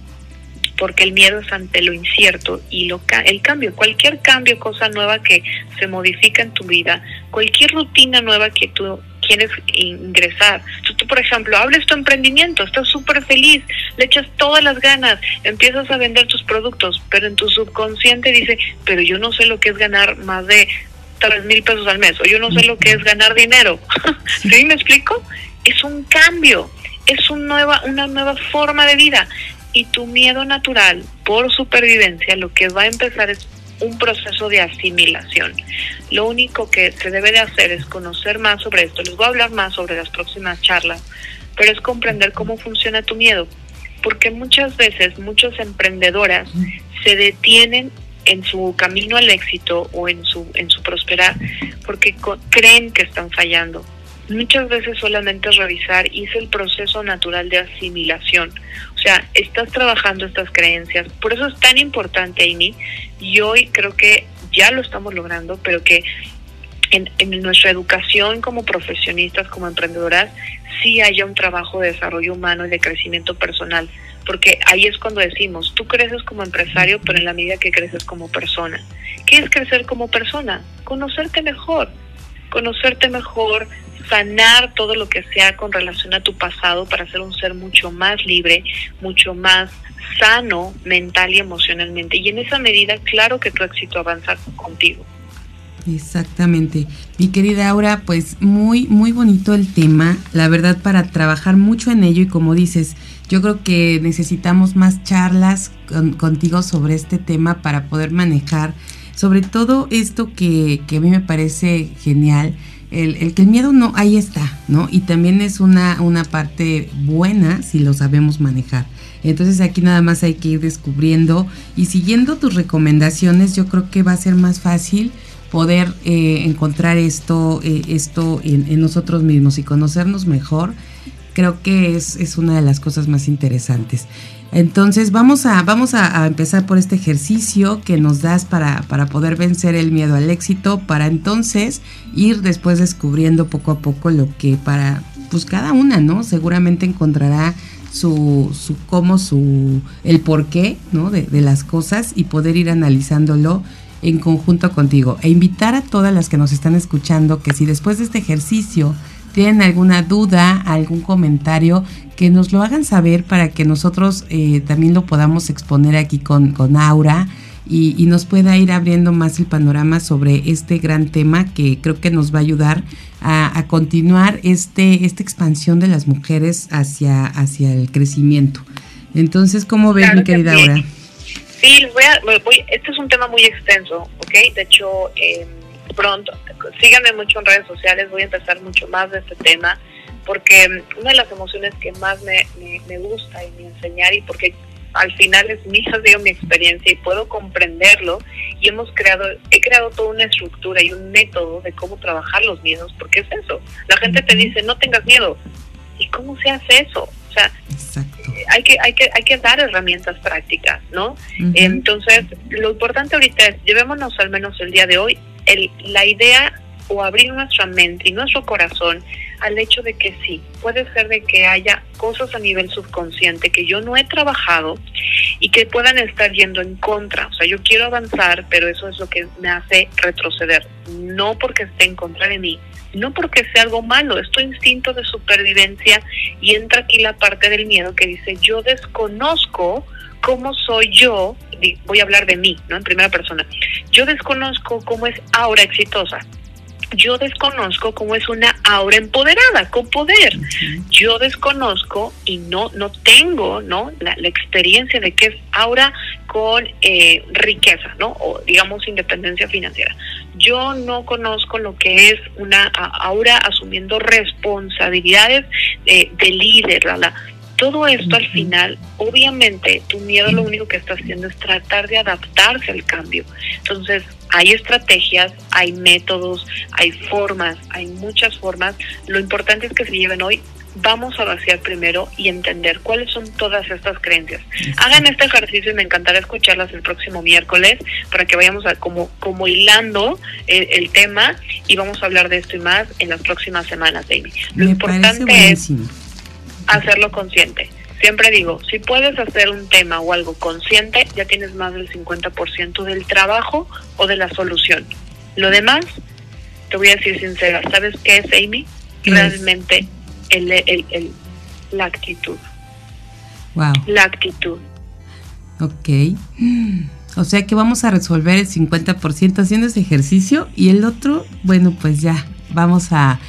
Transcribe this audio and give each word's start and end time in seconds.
porque 0.77 1.05
el 1.05 1.13
miedo 1.13 1.41
es 1.41 1.53
ante 1.53 1.83
lo 1.83 1.93
incierto 1.93 2.61
y 2.71 2.87
lo, 2.87 3.01
el 3.25 3.41
cambio, 3.43 3.75
cualquier 3.75 4.21
cambio, 4.21 4.59
cosa 4.59 4.89
nueva 4.89 5.23
que 5.23 5.43
se 5.79 5.87
modifica 5.87 6.43
en 6.43 6.53
tu 6.53 6.65
vida, 6.65 7.03
cualquier 7.31 7.71
rutina 7.71 8.21
nueva 8.21 8.51
que 8.51 8.69
tú 8.69 9.01
quieres 9.27 9.51
ingresar. 9.67 10.63
Tú, 10.97 11.07
por 11.07 11.19
ejemplo, 11.19 11.57
hables 11.57 11.87
tu 11.87 11.95
emprendimiento, 11.95 12.63
estás 12.63 12.89
súper 12.89 13.25
feliz, 13.25 13.63
le 13.97 14.05
echas 14.05 14.27
todas 14.37 14.63
las 14.63 14.79
ganas, 14.81 15.19
empiezas 15.45 15.91
a 15.91 15.97
vender 15.97 16.27
tus 16.27 16.43
productos, 16.43 17.03
pero 17.11 17.27
en 17.27 17.37
tu 17.37 17.49
subconsciente 17.49 18.33
dice, 18.33 18.59
pero 18.85 19.01
yo 19.01 19.19
no 19.19 19.33
sé 19.33 19.47
lo 19.47 19.59
que 19.61 19.71
es 19.71 19.79
ganar 19.79 20.17
más 20.19 20.47
de 20.47 20.69
tres 21.19 21.45
mil 21.45 21.63
pesos 21.63 21.87
al 21.87 21.99
mes, 21.99 22.21
o 22.21 22.25
yo 22.25 22.39
no 22.39 22.51
sé 22.51 22.65
lo 22.67 22.77
que 22.77 22.91
es 22.91 23.03
ganar 23.03 23.35
dinero. 23.35 23.79
¿Sí 24.43 24.65
me 24.65 24.75
explico? 24.75 25.23
Es 25.65 25.83
un 25.83 26.05
cambio, 26.05 26.71
es 27.07 27.31
un 27.31 27.47
nueva, 27.47 27.83
una 27.87 28.07
nueva 28.07 28.35
forma 28.51 28.87
de 28.87 28.97
vida 28.97 29.29
y 29.75 29.85
tu 29.87 30.07
miedo 30.07 30.45
natural 30.45 31.05
por 31.25 31.53
supervivencia 31.53 32.37
lo 32.37 32.53
que 32.55 32.69
va 32.69 32.83
a 32.83 32.87
empezar 32.87 33.29
es 33.29 33.47
un 33.81 33.99
proceso 33.99 34.49
de 34.49 34.61
asimilación. 34.61 35.53
Lo 36.11 36.27
único 36.27 36.71
que 36.71 36.93
se 36.93 37.11
debe 37.11 37.33
de 37.33 37.41
hacer 37.41 37.73
es 37.73 37.85
conocer 37.85 38.39
más 38.39 38.63
sobre 38.63 38.85
esto. 38.85 39.03
Les 39.03 39.17
voy 39.17 39.27
a 39.27 39.29
hablar 39.29 39.51
más 39.51 39.75
sobre 39.75 39.97
las 39.97 40.09
próximas 40.11 40.63
charlas, 40.63 41.03
pero 41.57 41.73
es 41.73 41.81
comprender 41.81 42.33
cómo 42.33 42.57
funciona 42.57 43.03
tu 43.03 43.17
miedo, 43.17 43.49
porque 44.03 44.31
muchas 44.31 44.77
veces 44.77 45.19
muchas 45.19 45.59
emprendedoras 45.59 46.49
se 47.03 47.17
detienen 47.17 47.91
en 48.27 48.45
su 48.45 48.75
camino 48.77 49.17
al 49.17 49.29
éxito 49.29 49.91
o 49.93 50.09
en 50.09 50.25
su 50.25 50.47
en 50.55 50.71
su 50.71 50.83
prosperar 50.83 51.35
porque 51.85 52.15
creen 52.49 52.91
que 52.91 53.03
están 53.03 53.31
fallando 53.31 53.85
muchas 54.29 54.69
veces 54.69 54.99
solamente 54.99 55.51
revisar 55.51 56.07
hice 56.13 56.39
el 56.39 56.49
proceso 56.49 57.03
natural 57.03 57.49
de 57.49 57.59
asimilación. 57.59 58.53
O 58.95 58.99
sea, 58.99 59.25
estás 59.35 59.71
trabajando 59.71 60.27
estas 60.27 60.51
creencias. 60.51 61.09
Por 61.21 61.33
eso 61.33 61.47
es 61.47 61.59
tan 61.61 61.79
importante, 61.79 62.45
Amy, 62.45 62.75
y 63.21 63.41
hoy 63.41 63.69
creo 63.69 63.97
que 63.97 64.27
ya 64.53 64.71
lo 64.71 64.81
estamos 64.81 65.15
logrando, 65.15 65.59
pero 65.63 65.83
que 65.83 66.05
en, 66.91 67.11
en, 67.19 67.41
nuestra 67.41 67.71
educación 67.71 68.41
como 68.41 68.65
profesionistas, 68.65 69.49
como 69.49 69.67
emprendedoras, 69.67 70.31
sí 70.83 71.01
haya 71.01 71.27
un 71.27 71.35
trabajo 71.35 71.81
de 71.81 71.93
desarrollo 71.93 72.35
humano 72.35 72.67
y 72.67 72.71
de 72.71 72.79
crecimiento 72.79 73.35
personal, 73.35 73.89
porque 74.25 74.59
ahí 74.67 74.87
es 74.87 74.97
cuando 74.99 75.21
decimos, 75.21 75.75
tú 75.75 75.87
creces 75.87 76.23
como 76.23 76.43
empresario, 76.43 77.01
pero 77.01 77.19
en 77.19 77.25
la 77.25 77.33
medida 77.33 77.57
que 77.57 77.73
creces 77.73 78.05
como 78.05 78.31
persona. 78.31 78.81
¿Qué 79.27 79.39
es 79.39 79.51
crecer 79.51 79.87
como 79.87 80.09
persona? 80.09 80.63
Conocerte 80.85 81.43
mejor, 81.43 81.91
conocerte 82.51 83.09
mejor, 83.09 83.67
sanar 84.09 84.75
todo 84.75 84.95
lo 84.95 85.09
que 85.09 85.23
sea 85.35 85.57
con 85.57 85.73
relación 85.73 86.15
a 86.15 86.21
tu 86.21 86.35
pasado 86.35 86.87
para 86.87 87.07
ser 87.11 87.21
un 87.21 87.33
ser 87.35 87.55
mucho 87.55 87.91
más 87.91 88.25
libre, 88.25 88.65
mucho 89.01 89.35
más 89.35 89.71
sano 90.19 90.75
mental 90.85 91.33
y 91.33 91.39
emocionalmente. 91.39 92.19
Y 92.19 92.29
en 92.29 92.39
esa 92.39 92.59
medida, 92.59 92.97
claro 93.05 93.41
que 93.41 93.51
tu 93.51 93.65
éxito 93.65 93.99
avanza 93.99 94.37
contigo. 94.57 95.05
Exactamente. 95.87 96.87
Mi 97.19 97.29
querida 97.29 97.69
Aura, 97.69 98.03
pues 98.07 98.41
muy, 98.41 98.87
muy 98.87 99.13
bonito 99.13 99.53
el 99.53 99.73
tema. 99.73 100.17
La 100.33 100.49
verdad, 100.49 100.79
para 100.83 101.11
trabajar 101.11 101.57
mucho 101.57 101.91
en 101.91 102.05
ello 102.05 102.23
y 102.23 102.27
como 102.27 102.55
dices, 102.55 102.97
yo 103.29 103.43
creo 103.43 103.63
que 103.63 103.99
necesitamos 104.03 104.77
más 104.77 105.03
charlas 105.05 105.73
contigo 106.17 106.63
sobre 106.63 106.95
este 106.95 107.19
tema 107.19 107.61
para 107.61 107.85
poder 107.89 108.13
manejar 108.13 108.75
sobre 109.15 109.43
todo 109.43 109.87
esto 109.91 110.33
que, 110.35 110.83
que 110.87 110.97
a 110.97 111.01
mí 111.01 111.11
me 111.11 111.21
parece 111.21 111.89
genial 112.01 112.55
el, 112.95 113.35
que 113.35 113.43
el 113.43 113.49
miedo 113.49 113.73
no, 113.73 113.93
ahí 113.97 114.17
está, 114.17 114.59
¿no? 114.69 114.89
Y 114.91 115.01
también 115.01 115.41
es 115.41 115.61
una, 115.61 116.01
una 116.01 116.25
parte 116.25 116.89
buena 117.05 117.63
si 117.63 117.81
lo 117.81 117.93
sabemos 117.93 118.41
manejar. 118.41 118.87
Entonces 119.23 119.61
aquí 119.61 119.81
nada 119.81 120.03
más 120.03 120.23
hay 120.23 120.35
que 120.35 120.49
ir 120.49 120.61
descubriendo 120.61 121.47
y 121.77 121.87
siguiendo 121.87 122.37
tus 122.37 122.55
recomendaciones, 122.55 123.57
yo 123.57 123.67
creo 123.67 123.91
que 123.91 124.03
va 124.03 124.13
a 124.13 124.17
ser 124.17 124.35
más 124.35 124.61
fácil 124.61 125.13
poder 125.51 125.95
eh, 126.05 126.43
encontrar 126.47 126.97
esto, 126.97 127.61
eh, 127.63 127.83
esto 127.89 128.41
en, 128.43 128.81
nosotros 128.81 129.23
mismos 129.23 129.57
y 129.59 129.63
conocernos 129.63 130.27
mejor. 130.27 130.75
Creo 131.33 131.63
que 131.63 131.97
es, 131.97 132.17
es 132.17 132.39
una 132.39 132.57
de 132.57 132.63
las 132.63 132.81
cosas 132.81 133.09
más 133.09 133.29
interesantes. 133.29 134.07
Entonces 134.55 135.11
vamos 135.11 135.47
a, 135.47 135.61
vamos 135.65 135.95
a, 135.95 136.25
empezar 136.29 136.65
por 136.65 136.79
este 136.79 136.95
ejercicio 136.95 137.81
que 137.85 137.99
nos 137.99 138.23
das 138.23 138.45
para, 138.45 138.83
para 138.83 139.07
poder 139.07 139.35
vencer 139.35 139.75
el 139.75 139.91
miedo 139.91 140.15
al 140.15 140.31
éxito, 140.31 140.79
para 140.87 141.09
entonces 141.09 141.83
ir 142.15 142.41
después 142.41 142.79
descubriendo 142.79 143.49
poco 143.49 143.73
a 143.73 143.81
poco 143.81 144.11
lo 144.13 144.29
que 144.39 144.57
para, 144.57 145.03
pues 145.29 145.45
cada 145.45 145.73
una, 145.73 145.99
¿no? 145.99 146.23
Seguramente 146.23 146.87
encontrará 146.87 147.53
su, 147.93 148.57
su 148.57 148.77
cómo, 148.87 149.19
su, 149.19 149.81
el 150.05 150.21
porqué, 150.21 150.79
¿no? 150.93 151.11
De, 151.11 151.23
de 151.23 151.41
las 151.41 151.65
cosas 151.65 152.13
y 152.15 152.25
poder 152.25 152.57
ir 152.57 152.71
analizándolo 152.71 153.65
en 154.03 154.21
conjunto 154.21 154.71
contigo. 154.71 155.19
E 155.23 155.31
invitar 155.31 155.75
a 155.75 155.83
todas 155.83 156.15
las 156.15 156.29
que 156.29 156.37
nos 156.37 156.53
están 156.53 156.77
escuchando 156.77 157.43
que 157.43 157.53
si 157.55 157.67
después 157.67 157.99
de 157.99 158.05
este 158.05 158.19
ejercicio 158.19 158.95
tienen 159.35 159.61
alguna 159.61 160.03
duda, 160.03 160.63
algún 160.65 161.03
comentario, 161.03 161.85
que 162.17 162.31
nos 162.31 162.53
lo 162.53 162.63
hagan 162.63 162.85
saber 162.85 163.25
para 163.25 163.49
que 163.49 163.65
nosotros 163.65 164.25
eh, 164.31 164.61
también 164.61 164.95
lo 164.95 165.05
podamos 165.05 165.51
exponer 165.51 165.97
aquí 165.97 166.21
con, 166.21 166.53
con 166.53 166.77
Aura 166.77 167.27
y, 167.67 168.07
nos 168.07 168.27
pueda 168.27 168.57
ir 168.57 168.71
abriendo 168.73 169.11
más 169.13 169.39
el 169.39 169.47
panorama 169.47 169.99
sobre 169.99 170.51
este 170.51 170.79
gran 170.79 171.09
tema 171.09 171.53
que 171.53 171.79
creo 171.81 171.99
que 172.01 172.11
nos 172.11 172.33
va 172.33 172.39
a 172.39 172.43
ayudar 172.43 172.85
a, 173.23 173.65
continuar 173.69 174.39
este, 174.45 175.07
esta 175.07 175.23
expansión 175.23 175.81
de 175.81 175.89
las 175.89 176.07
mujeres 176.07 176.69
hacia, 176.71 177.25
hacia 177.25 177.73
el 177.73 177.91
crecimiento. 177.91 178.61
Entonces, 179.15 179.65
¿cómo 179.65 179.95
ves, 179.95 180.15
mi 180.15 180.25
querida 180.25 180.55
Aura? 180.55 180.77
Sí, 181.61 181.87
voy 181.95 182.05
a, 182.05 182.21
voy, 182.45 182.65
este 182.69 182.91
es 182.91 182.99
un 182.99 183.09
tema 183.09 183.27
muy 183.29 183.43
extenso, 183.45 184.03
¿ok? 184.19 184.55
De 184.55 184.63
hecho, 184.63 184.87
eh, 185.17 185.47
pronto, 185.97 186.33
síganme 186.81 187.13
mucho 187.13 187.39
en 187.39 187.47
redes 187.47 187.67
sociales, 187.67 188.11
voy 188.11 188.23
a 188.23 188.27
empezar 188.27 188.61
mucho 188.61 188.87
más 188.89 189.11
de 189.11 189.19
este 189.19 189.35
tema, 189.37 189.79
porque 190.25 190.67
una 190.99 191.11
de 191.11 191.17
las 191.17 191.31
emociones 191.31 191.75
que 191.81 191.93
más 191.93 192.23
me, 192.23 192.47
me, 192.89 192.99
gusta 192.99 193.45
y 193.45 193.51
me 193.53 193.69
enseñar, 193.69 194.15
y 194.15 194.23
porque 194.23 194.55
al 194.95 195.13
final 195.17 195.51
es 195.51 195.65
mi, 195.67 195.85
ha 195.93 196.19
mi 196.19 196.31
experiencia 196.31 196.93
y 196.93 196.97
puedo 196.97 197.29
comprenderlo, 197.29 198.19
y 198.61 198.69
hemos 198.69 198.91
creado, 198.95 199.25
he 199.51 199.61
creado 199.61 199.91
toda 199.91 200.11
una 200.11 200.25
estructura 200.25 200.83
y 200.83 200.93
un 200.93 201.11
método 201.11 201.61
de 201.61 201.73
cómo 201.73 201.97
trabajar 201.97 202.43
los 202.45 202.63
miedos, 202.63 202.95
porque 202.99 203.21
es 203.21 203.27
eso, 203.45 203.61
la 203.89 203.97
gente 203.99 204.23
te 204.23 204.37
dice, 204.37 204.63
no 204.63 204.77
tengas 204.79 205.05
miedo, 205.05 205.37
¿y 205.99 206.09
cómo 206.09 206.39
se 206.41 206.51
hace 206.51 206.83
eso? 206.89 207.09
O 207.29 207.33
sea, 207.33 207.51
hay 208.49 208.63
que, 208.63 208.77
hay 208.81 208.93
que, 208.93 209.11
hay 209.13 209.23
que 209.23 209.37
dar 209.39 209.59
herramientas 209.59 210.19
prácticas, 210.21 210.81
¿no? 210.93 211.17
Entonces, 211.55 212.27
lo 212.49 212.71
importante 212.71 213.17
ahorita 213.17 213.47
es, 213.47 213.57
llevémonos 213.65 214.19
al 214.21 214.31
menos 214.31 214.59
el 214.61 214.71
día 214.71 214.87
de 214.87 214.99
hoy 214.99 215.19
el, 215.47 215.71
la 215.81 216.05
idea 216.05 216.61
o 216.89 217.03
abrir 217.03 217.33
nuestra 217.33 217.67
mente 217.67 218.11
y 218.11 218.13
nuestro 218.13 218.45
corazón 218.45 219.03
al 219.41 219.59
hecho 219.59 219.83
de 219.83 219.95
que 219.95 220.15
sí, 220.25 220.41
puede 220.63 220.91
ser 220.95 221.09
de 221.09 221.21
que 221.23 221.47
haya 221.47 221.83
cosas 221.99 222.35
a 222.35 222.39
nivel 222.39 222.71
subconsciente 222.71 223.51
que 223.51 223.67
yo 223.67 223.81
no 223.81 223.97
he 223.97 224.05
trabajado 224.05 224.79
y 225.39 225.51
que 225.51 225.67
puedan 225.67 225.99
estar 225.99 226.33
yendo 226.33 226.63
en 226.63 226.77
contra. 226.77 227.27
O 227.27 227.33
sea, 227.33 227.47
yo 227.47 227.59
quiero 227.63 227.85
avanzar, 227.85 228.47
pero 228.49 228.69
eso 228.69 228.89
es 228.89 228.99
lo 228.99 229.09
que 229.09 229.27
me 229.41 229.49
hace 229.49 229.89
retroceder. 229.97 230.67
No 230.99 231.39
porque 231.39 231.65
esté 231.65 231.85
en 231.85 231.97
contra 231.97 232.29
de 232.29 232.39
mí, 232.39 232.59
no 232.95 233.13
porque 233.13 233.45
sea 233.53 233.63
algo 233.63 233.83
malo, 233.83 234.19
es 234.19 234.31
tu 234.31 234.41
instinto 234.41 234.93
de 234.93 235.05
supervivencia 235.05 236.01
y 236.41 236.55
entra 236.55 236.81
aquí 236.81 236.99
la 236.99 237.15
parte 237.15 237.51
del 237.51 237.67
miedo 237.67 237.95
que 237.95 238.07
dice, 238.07 238.37
yo 238.41 238.63
desconozco 238.63 239.85
cómo 240.25 240.55
soy 240.55 240.89
yo, 240.91 241.37
voy 241.85 242.01
a 242.01 242.03
hablar 242.03 242.27
de 242.27 242.37
mí, 242.37 242.57
¿no? 242.69 242.77
En 242.77 242.83
primera 242.83 243.11
persona. 243.11 243.45
Yo 243.93 244.07
desconozco 244.07 244.81
cómo 244.85 245.07
es 245.07 245.21
aura 245.33 245.63
exitosa. 245.63 246.19
Yo 246.97 247.19
desconozco 247.19 247.93
cómo 247.93 248.15
es 248.15 248.29
una 248.29 248.55
aura 248.65 248.97
empoderada, 248.97 249.69
con 249.71 249.89
poder. 249.91 250.39
Yo 250.91 251.19
desconozco 251.19 252.13
y 252.25 252.39
no, 252.39 252.71
no 252.75 252.91
tengo 252.91 253.61
¿no? 253.63 253.91
La, 254.01 254.15
experiencia 254.23 255.01
de 255.01 255.13
qué 255.13 255.27
es 255.27 255.37
aura 255.53 255.93
con 256.27 256.67
eh, 256.83 257.25
riqueza, 257.33 257.95
¿no? 257.99 258.17
O 258.21 258.41
digamos 258.47 258.87
independencia 258.87 259.49
financiera. 259.49 259.95
Yo 260.37 260.75
no 260.75 261.05
conozco 261.05 261.59
lo 261.59 261.77
que 261.77 262.11
es 262.11 262.21
una 262.37 262.67
aura 262.67 263.39
asumiendo 263.39 263.99
responsabilidades 263.99 265.45
de, 265.85 266.11
de 266.17 266.31
líder, 266.31 266.85
la, 266.85 266.97
la 266.97 267.15
todo 267.57 267.87
esto 267.87 268.17
al 268.17 268.27
final, 268.31 268.79
obviamente, 268.99 269.83
tu 269.89 269.99
miedo 270.01 270.31
lo 270.33 270.43
único 270.43 270.67
que 270.67 270.77
está 270.77 270.95
haciendo 270.95 271.29
es 271.29 271.37
tratar 271.37 271.89
de 271.89 271.99
adaptarse 271.99 272.71
al 272.71 272.85
cambio. 272.85 273.25
Entonces, 273.59 274.03
hay 274.31 274.51
estrategias, 274.51 275.33
hay 275.51 275.73
métodos, 275.73 276.47
hay 276.73 276.91
formas, 276.93 277.57
hay 277.71 277.87
muchas 277.87 278.37
formas. 278.39 278.75
Lo 279.07 279.21
importante 279.21 279.67
es 279.67 279.73
que 279.73 279.85
se 279.85 279.93
lleven 279.93 280.23
hoy. 280.23 280.43
Vamos 280.77 281.21
a 281.21 281.25
vaciar 281.25 281.61
primero 281.61 282.09
y 282.17 282.29
entender 282.29 282.81
cuáles 282.81 283.09
son 283.13 283.31
todas 283.35 283.71
estas 283.71 283.97
creencias. 284.01 284.43
Hagan 284.79 285.07
este 285.07 285.27
ejercicio 285.27 285.71
y 285.71 285.75
me 285.75 285.83
encantará 285.83 286.19
escucharlas 286.19 286.73
el 286.73 286.83
próximo 286.83 287.23
miércoles 287.23 287.79
para 288.11 288.25
que 288.25 288.35
vayamos 288.35 288.67
a 288.67 288.75
como, 288.75 289.09
como 289.21 289.47
hilando 289.47 290.19
el, 290.49 290.91
tema 290.91 291.37
y 291.69 291.77
vamos 291.77 292.03
a 292.03 292.07
hablar 292.07 292.29
de 292.29 292.39
esto 292.39 292.57
y 292.57 292.59
más 292.59 292.89
en 292.99 293.11
las 293.11 293.23
próximas 293.23 293.69
semanas, 293.69 294.07
Amy. 294.11 294.33
Lo 294.57 294.65
importante 294.65 295.53
es 295.53 295.71
hacerlo 296.67 297.11
consciente. 297.11 297.71
Siempre 298.01 298.31
digo, 298.31 298.61
si 298.71 298.79
puedes 298.79 299.19
hacer 299.19 299.49
un 299.49 299.69
tema 299.69 300.01
o 300.01 300.13
algo 300.13 300.35
consciente, 300.35 301.07
ya 301.17 301.25
tienes 301.25 301.55
más 301.55 301.73
del 301.73 301.89
50% 301.91 302.83
del 302.83 303.07
trabajo 303.07 303.69
o 303.97 304.07
de 304.07 304.17
la 304.17 304.29
solución. 304.29 304.85
Lo 305.37 305.51
demás, 305.51 305.87
te 306.71 306.77
voy 306.77 306.89
a 306.89 306.97
decir 306.97 307.19
sincera, 307.19 307.63
¿sabes 307.71 307.95
qué 308.05 308.19
es, 308.19 308.27
Amy? 308.27 308.67
Realmente 309.05 309.87
el, 310.31 310.53
el, 310.53 310.85
el, 310.91 311.11
la 311.73 311.87
actitud. 311.87 312.37
Wow. 313.55 313.73
La 313.87 314.05
actitud. 314.05 314.59
Ok. 315.61 315.89
O 317.17 317.25
sea 317.25 317.47
que 317.47 317.55
vamos 317.55 317.85
a 317.85 317.91
resolver 317.91 318.39
el 318.39 318.49
50% 318.49 319.39
haciendo 319.39 319.69
ese 319.69 319.81
ejercicio 319.81 320.49
y 320.57 320.71
el 320.71 320.85
otro, 320.85 321.25
bueno, 321.45 321.77
pues 321.81 322.01
ya, 322.01 322.27
vamos 322.51 322.93
a, 322.93 323.21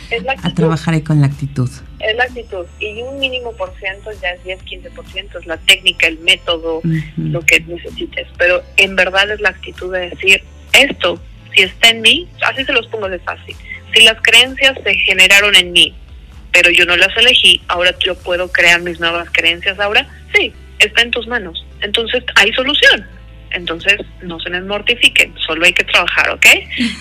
a 0.41 0.53
trabajar 0.53 0.95
ahí 0.95 1.01
con 1.01 1.21
la 1.21 1.27
actitud 1.27 1.69
es 2.05 2.15
la 2.15 2.23
actitud. 2.23 2.65
Y 2.79 3.01
un 3.01 3.19
mínimo 3.19 3.51
por 3.53 3.75
ciento 3.77 4.11
ya 4.21 4.29
es 4.31 4.43
10, 4.43 4.63
15%, 4.63 5.39
es 5.39 5.45
la 5.45 5.57
técnica, 5.57 6.07
el 6.07 6.19
método, 6.19 6.81
lo 7.17 7.41
que 7.41 7.59
necesites, 7.61 8.27
pero 8.37 8.63
en 8.77 8.95
verdad 8.95 9.31
es 9.31 9.41
la 9.41 9.49
actitud 9.49 9.91
de 9.91 10.09
decir, 10.09 10.43
esto, 10.73 11.19
si 11.53 11.63
está 11.63 11.89
en 11.89 12.01
mí, 12.01 12.27
así 12.41 12.63
se 12.63 12.73
los 12.73 12.87
pongo 12.87 13.09
de 13.09 13.19
fácil, 13.19 13.55
si 13.93 14.03
las 14.03 14.21
creencias 14.21 14.77
se 14.83 14.93
generaron 14.95 15.55
en 15.55 15.71
mí, 15.71 15.93
pero 16.51 16.69
yo 16.69 16.85
no 16.85 16.95
las 16.95 17.15
elegí, 17.17 17.61
ahora 17.67 17.95
yo 17.99 18.15
puedo 18.15 18.51
crear 18.51 18.81
mis 18.81 18.99
nuevas 18.99 19.29
creencias, 19.31 19.79
ahora 19.79 20.07
sí, 20.33 20.53
está 20.79 21.01
en 21.01 21.11
tus 21.11 21.27
manos, 21.27 21.65
entonces 21.81 22.23
hay 22.35 22.51
solución. 22.53 23.07
Entonces, 23.55 24.01
no 24.21 24.37
se 24.39 24.49
les 24.49 24.63
mortifiquen, 24.65 25.33
solo 25.45 25.65
hay 25.65 25.71
que 25.71 25.85
trabajar, 25.85 26.29
¿ok? 26.31 26.45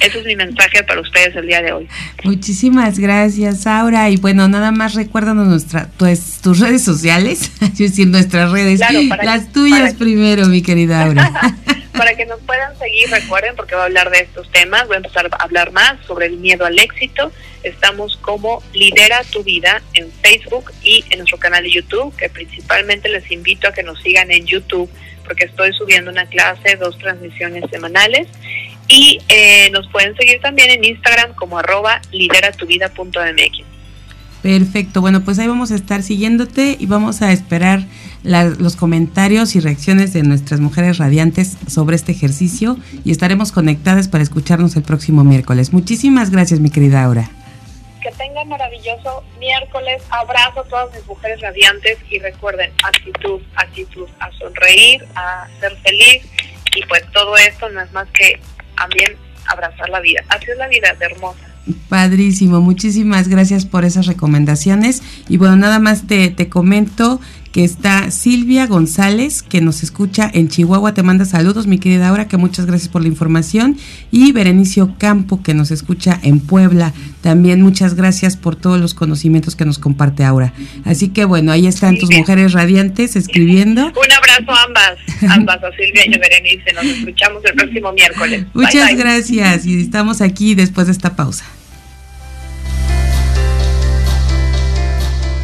Ese 0.00 0.20
es 0.20 0.24
mi 0.24 0.36
mensaje 0.36 0.84
para 0.84 1.00
ustedes 1.00 1.34
el 1.34 1.46
día 1.46 1.60
de 1.60 1.72
hoy. 1.72 1.88
Muchísimas 2.22 2.98
gracias, 2.98 3.66
Aura. 3.66 4.08
Y 4.08 4.16
bueno, 4.16 4.46
nada 4.46 4.70
más 4.70 4.94
recuérdanos 4.94 5.48
nuestra, 5.48 5.88
pues, 5.98 6.40
tus 6.40 6.60
redes 6.60 6.84
sociales, 6.84 7.50
es 7.60 7.78
decir, 7.78 8.06
nuestras 8.06 8.52
redes, 8.52 8.80
las 9.22 9.52
tuyas 9.52 9.94
primero, 9.94 10.46
mi 10.46 10.62
querida 10.62 11.04
Aura. 11.04 11.32
para 11.92 12.14
que 12.16 12.24
nos 12.26 12.40
puedan 12.40 12.76
seguir, 12.78 13.10
recuerden, 13.10 13.56
porque 13.56 13.74
voy 13.74 13.82
a 13.82 13.86
hablar 13.86 14.10
de 14.10 14.20
estos 14.20 14.50
temas, 14.50 14.86
voy 14.86 14.94
a 14.94 14.98
empezar 14.98 15.26
a 15.26 15.42
hablar 15.42 15.72
más 15.72 15.96
sobre 16.06 16.26
el 16.26 16.36
miedo 16.36 16.64
al 16.64 16.78
éxito. 16.78 17.32
Estamos 17.64 18.16
como 18.18 18.62
Lidera 18.72 19.22
tu 19.24 19.42
Vida 19.42 19.82
en 19.94 20.10
Facebook 20.22 20.70
y 20.82 21.04
en 21.10 21.18
nuestro 21.18 21.38
canal 21.38 21.64
de 21.64 21.70
YouTube, 21.70 22.14
que 22.16 22.28
principalmente 22.28 23.08
les 23.08 23.28
invito 23.30 23.68
a 23.68 23.72
que 23.72 23.82
nos 23.82 24.00
sigan 24.02 24.30
en 24.30 24.44
YouTube 24.46 24.88
porque 25.24 25.46
estoy 25.46 25.72
subiendo 25.72 26.10
una 26.10 26.26
clase, 26.26 26.76
dos 26.76 26.96
transmisiones 26.98 27.64
semanales. 27.70 28.28
Y 28.86 29.18
eh, 29.28 29.70
nos 29.70 29.88
pueden 29.88 30.14
seguir 30.16 30.40
también 30.40 30.70
en 30.70 30.84
Instagram 30.84 31.34
como 31.34 31.58
arroba 31.58 32.00
lideratuvida.mx. 32.12 33.64
Perfecto, 34.42 35.00
bueno, 35.00 35.24
pues 35.24 35.38
ahí 35.38 35.46
vamos 35.46 35.70
a 35.70 35.74
estar 35.74 36.02
siguiéndote 36.02 36.76
y 36.78 36.84
vamos 36.84 37.22
a 37.22 37.32
esperar 37.32 37.86
los 38.24 38.76
comentarios 38.76 39.56
y 39.56 39.60
reacciones 39.60 40.12
de 40.12 40.22
nuestras 40.22 40.60
mujeres 40.60 40.98
radiantes 40.98 41.56
sobre 41.66 41.96
este 41.96 42.12
ejercicio 42.12 42.76
y 43.04 43.10
estaremos 43.10 43.52
conectadas 43.52 44.08
para 44.08 44.22
escucharnos 44.22 44.76
el 44.76 44.82
próximo 44.82 45.24
miércoles. 45.24 45.72
Muchísimas 45.72 46.30
gracias, 46.30 46.60
mi 46.60 46.68
querida 46.68 47.04
Aura 47.04 47.30
que 48.04 48.12
tengan 48.12 48.48
maravilloso 48.48 49.24
miércoles. 49.40 50.02
Abrazo 50.10 50.60
a 50.60 50.64
todas 50.64 50.94
mis 50.94 51.06
mujeres 51.06 51.40
radiantes 51.40 51.98
y 52.10 52.18
recuerden, 52.18 52.70
actitud, 52.84 53.40
actitud, 53.56 54.06
a 54.20 54.30
sonreír, 54.32 55.04
a 55.14 55.48
ser 55.58 55.74
feliz 55.78 56.22
y 56.76 56.84
pues 56.86 57.02
todo 57.12 57.36
esto 57.36 57.68
no 57.70 57.80
es 57.80 57.90
más 57.92 58.06
que 58.10 58.38
también 58.76 59.16
abrazar 59.46 59.88
la 59.88 60.00
vida. 60.00 60.22
Así 60.28 60.50
es 60.50 60.58
la 60.58 60.68
vida, 60.68 60.94
de 60.98 61.06
hermosa. 61.06 61.48
Padrísimo, 61.88 62.60
muchísimas 62.60 63.28
gracias 63.28 63.64
por 63.64 63.86
esas 63.86 64.06
recomendaciones. 64.06 65.02
Y 65.28 65.38
bueno, 65.38 65.56
nada 65.56 65.78
más 65.78 66.06
te, 66.06 66.28
te 66.28 66.50
comento 66.50 67.20
que 67.54 67.62
está 67.62 68.10
Silvia 68.10 68.66
González, 68.66 69.40
que 69.40 69.60
nos 69.60 69.84
escucha 69.84 70.28
en 70.34 70.48
Chihuahua. 70.48 70.92
Te 70.92 71.04
manda 71.04 71.24
saludos, 71.24 71.68
mi 71.68 71.78
querida 71.78 72.08
Aura, 72.08 72.26
que 72.26 72.36
muchas 72.36 72.66
gracias 72.66 72.88
por 72.88 73.02
la 73.02 73.06
información. 73.06 73.78
Y 74.10 74.32
Berenicio 74.32 74.96
Campo, 74.98 75.40
que 75.40 75.54
nos 75.54 75.70
escucha 75.70 76.18
en 76.24 76.40
Puebla. 76.40 76.92
También 77.22 77.62
muchas 77.62 77.94
gracias 77.94 78.36
por 78.36 78.56
todos 78.56 78.80
los 78.80 78.92
conocimientos 78.92 79.54
que 79.54 79.64
nos 79.64 79.78
comparte 79.78 80.24
Aura. 80.24 80.52
Así 80.84 81.10
que 81.10 81.26
bueno, 81.26 81.52
ahí 81.52 81.68
están 81.68 81.96
tus 81.96 82.10
mujeres 82.10 82.54
radiantes 82.54 83.14
escribiendo. 83.14 83.86
Un 83.86 84.12
abrazo 84.12 84.50
a 84.50 84.64
ambas, 84.64 84.98
ambas, 85.30 85.62
a 85.62 85.70
Silvia 85.76 86.08
y 86.08 86.14
a 86.14 86.18
Berenice. 86.18 86.72
Nos 86.72 86.86
escuchamos 86.86 87.44
el 87.44 87.54
próximo 87.54 87.92
miércoles. 87.92 88.46
Muchas 88.52 88.96
gracias 88.96 89.64
y 89.64 89.80
estamos 89.80 90.22
aquí 90.22 90.56
después 90.56 90.88
de 90.88 90.92
esta 90.92 91.14
pausa. 91.14 91.44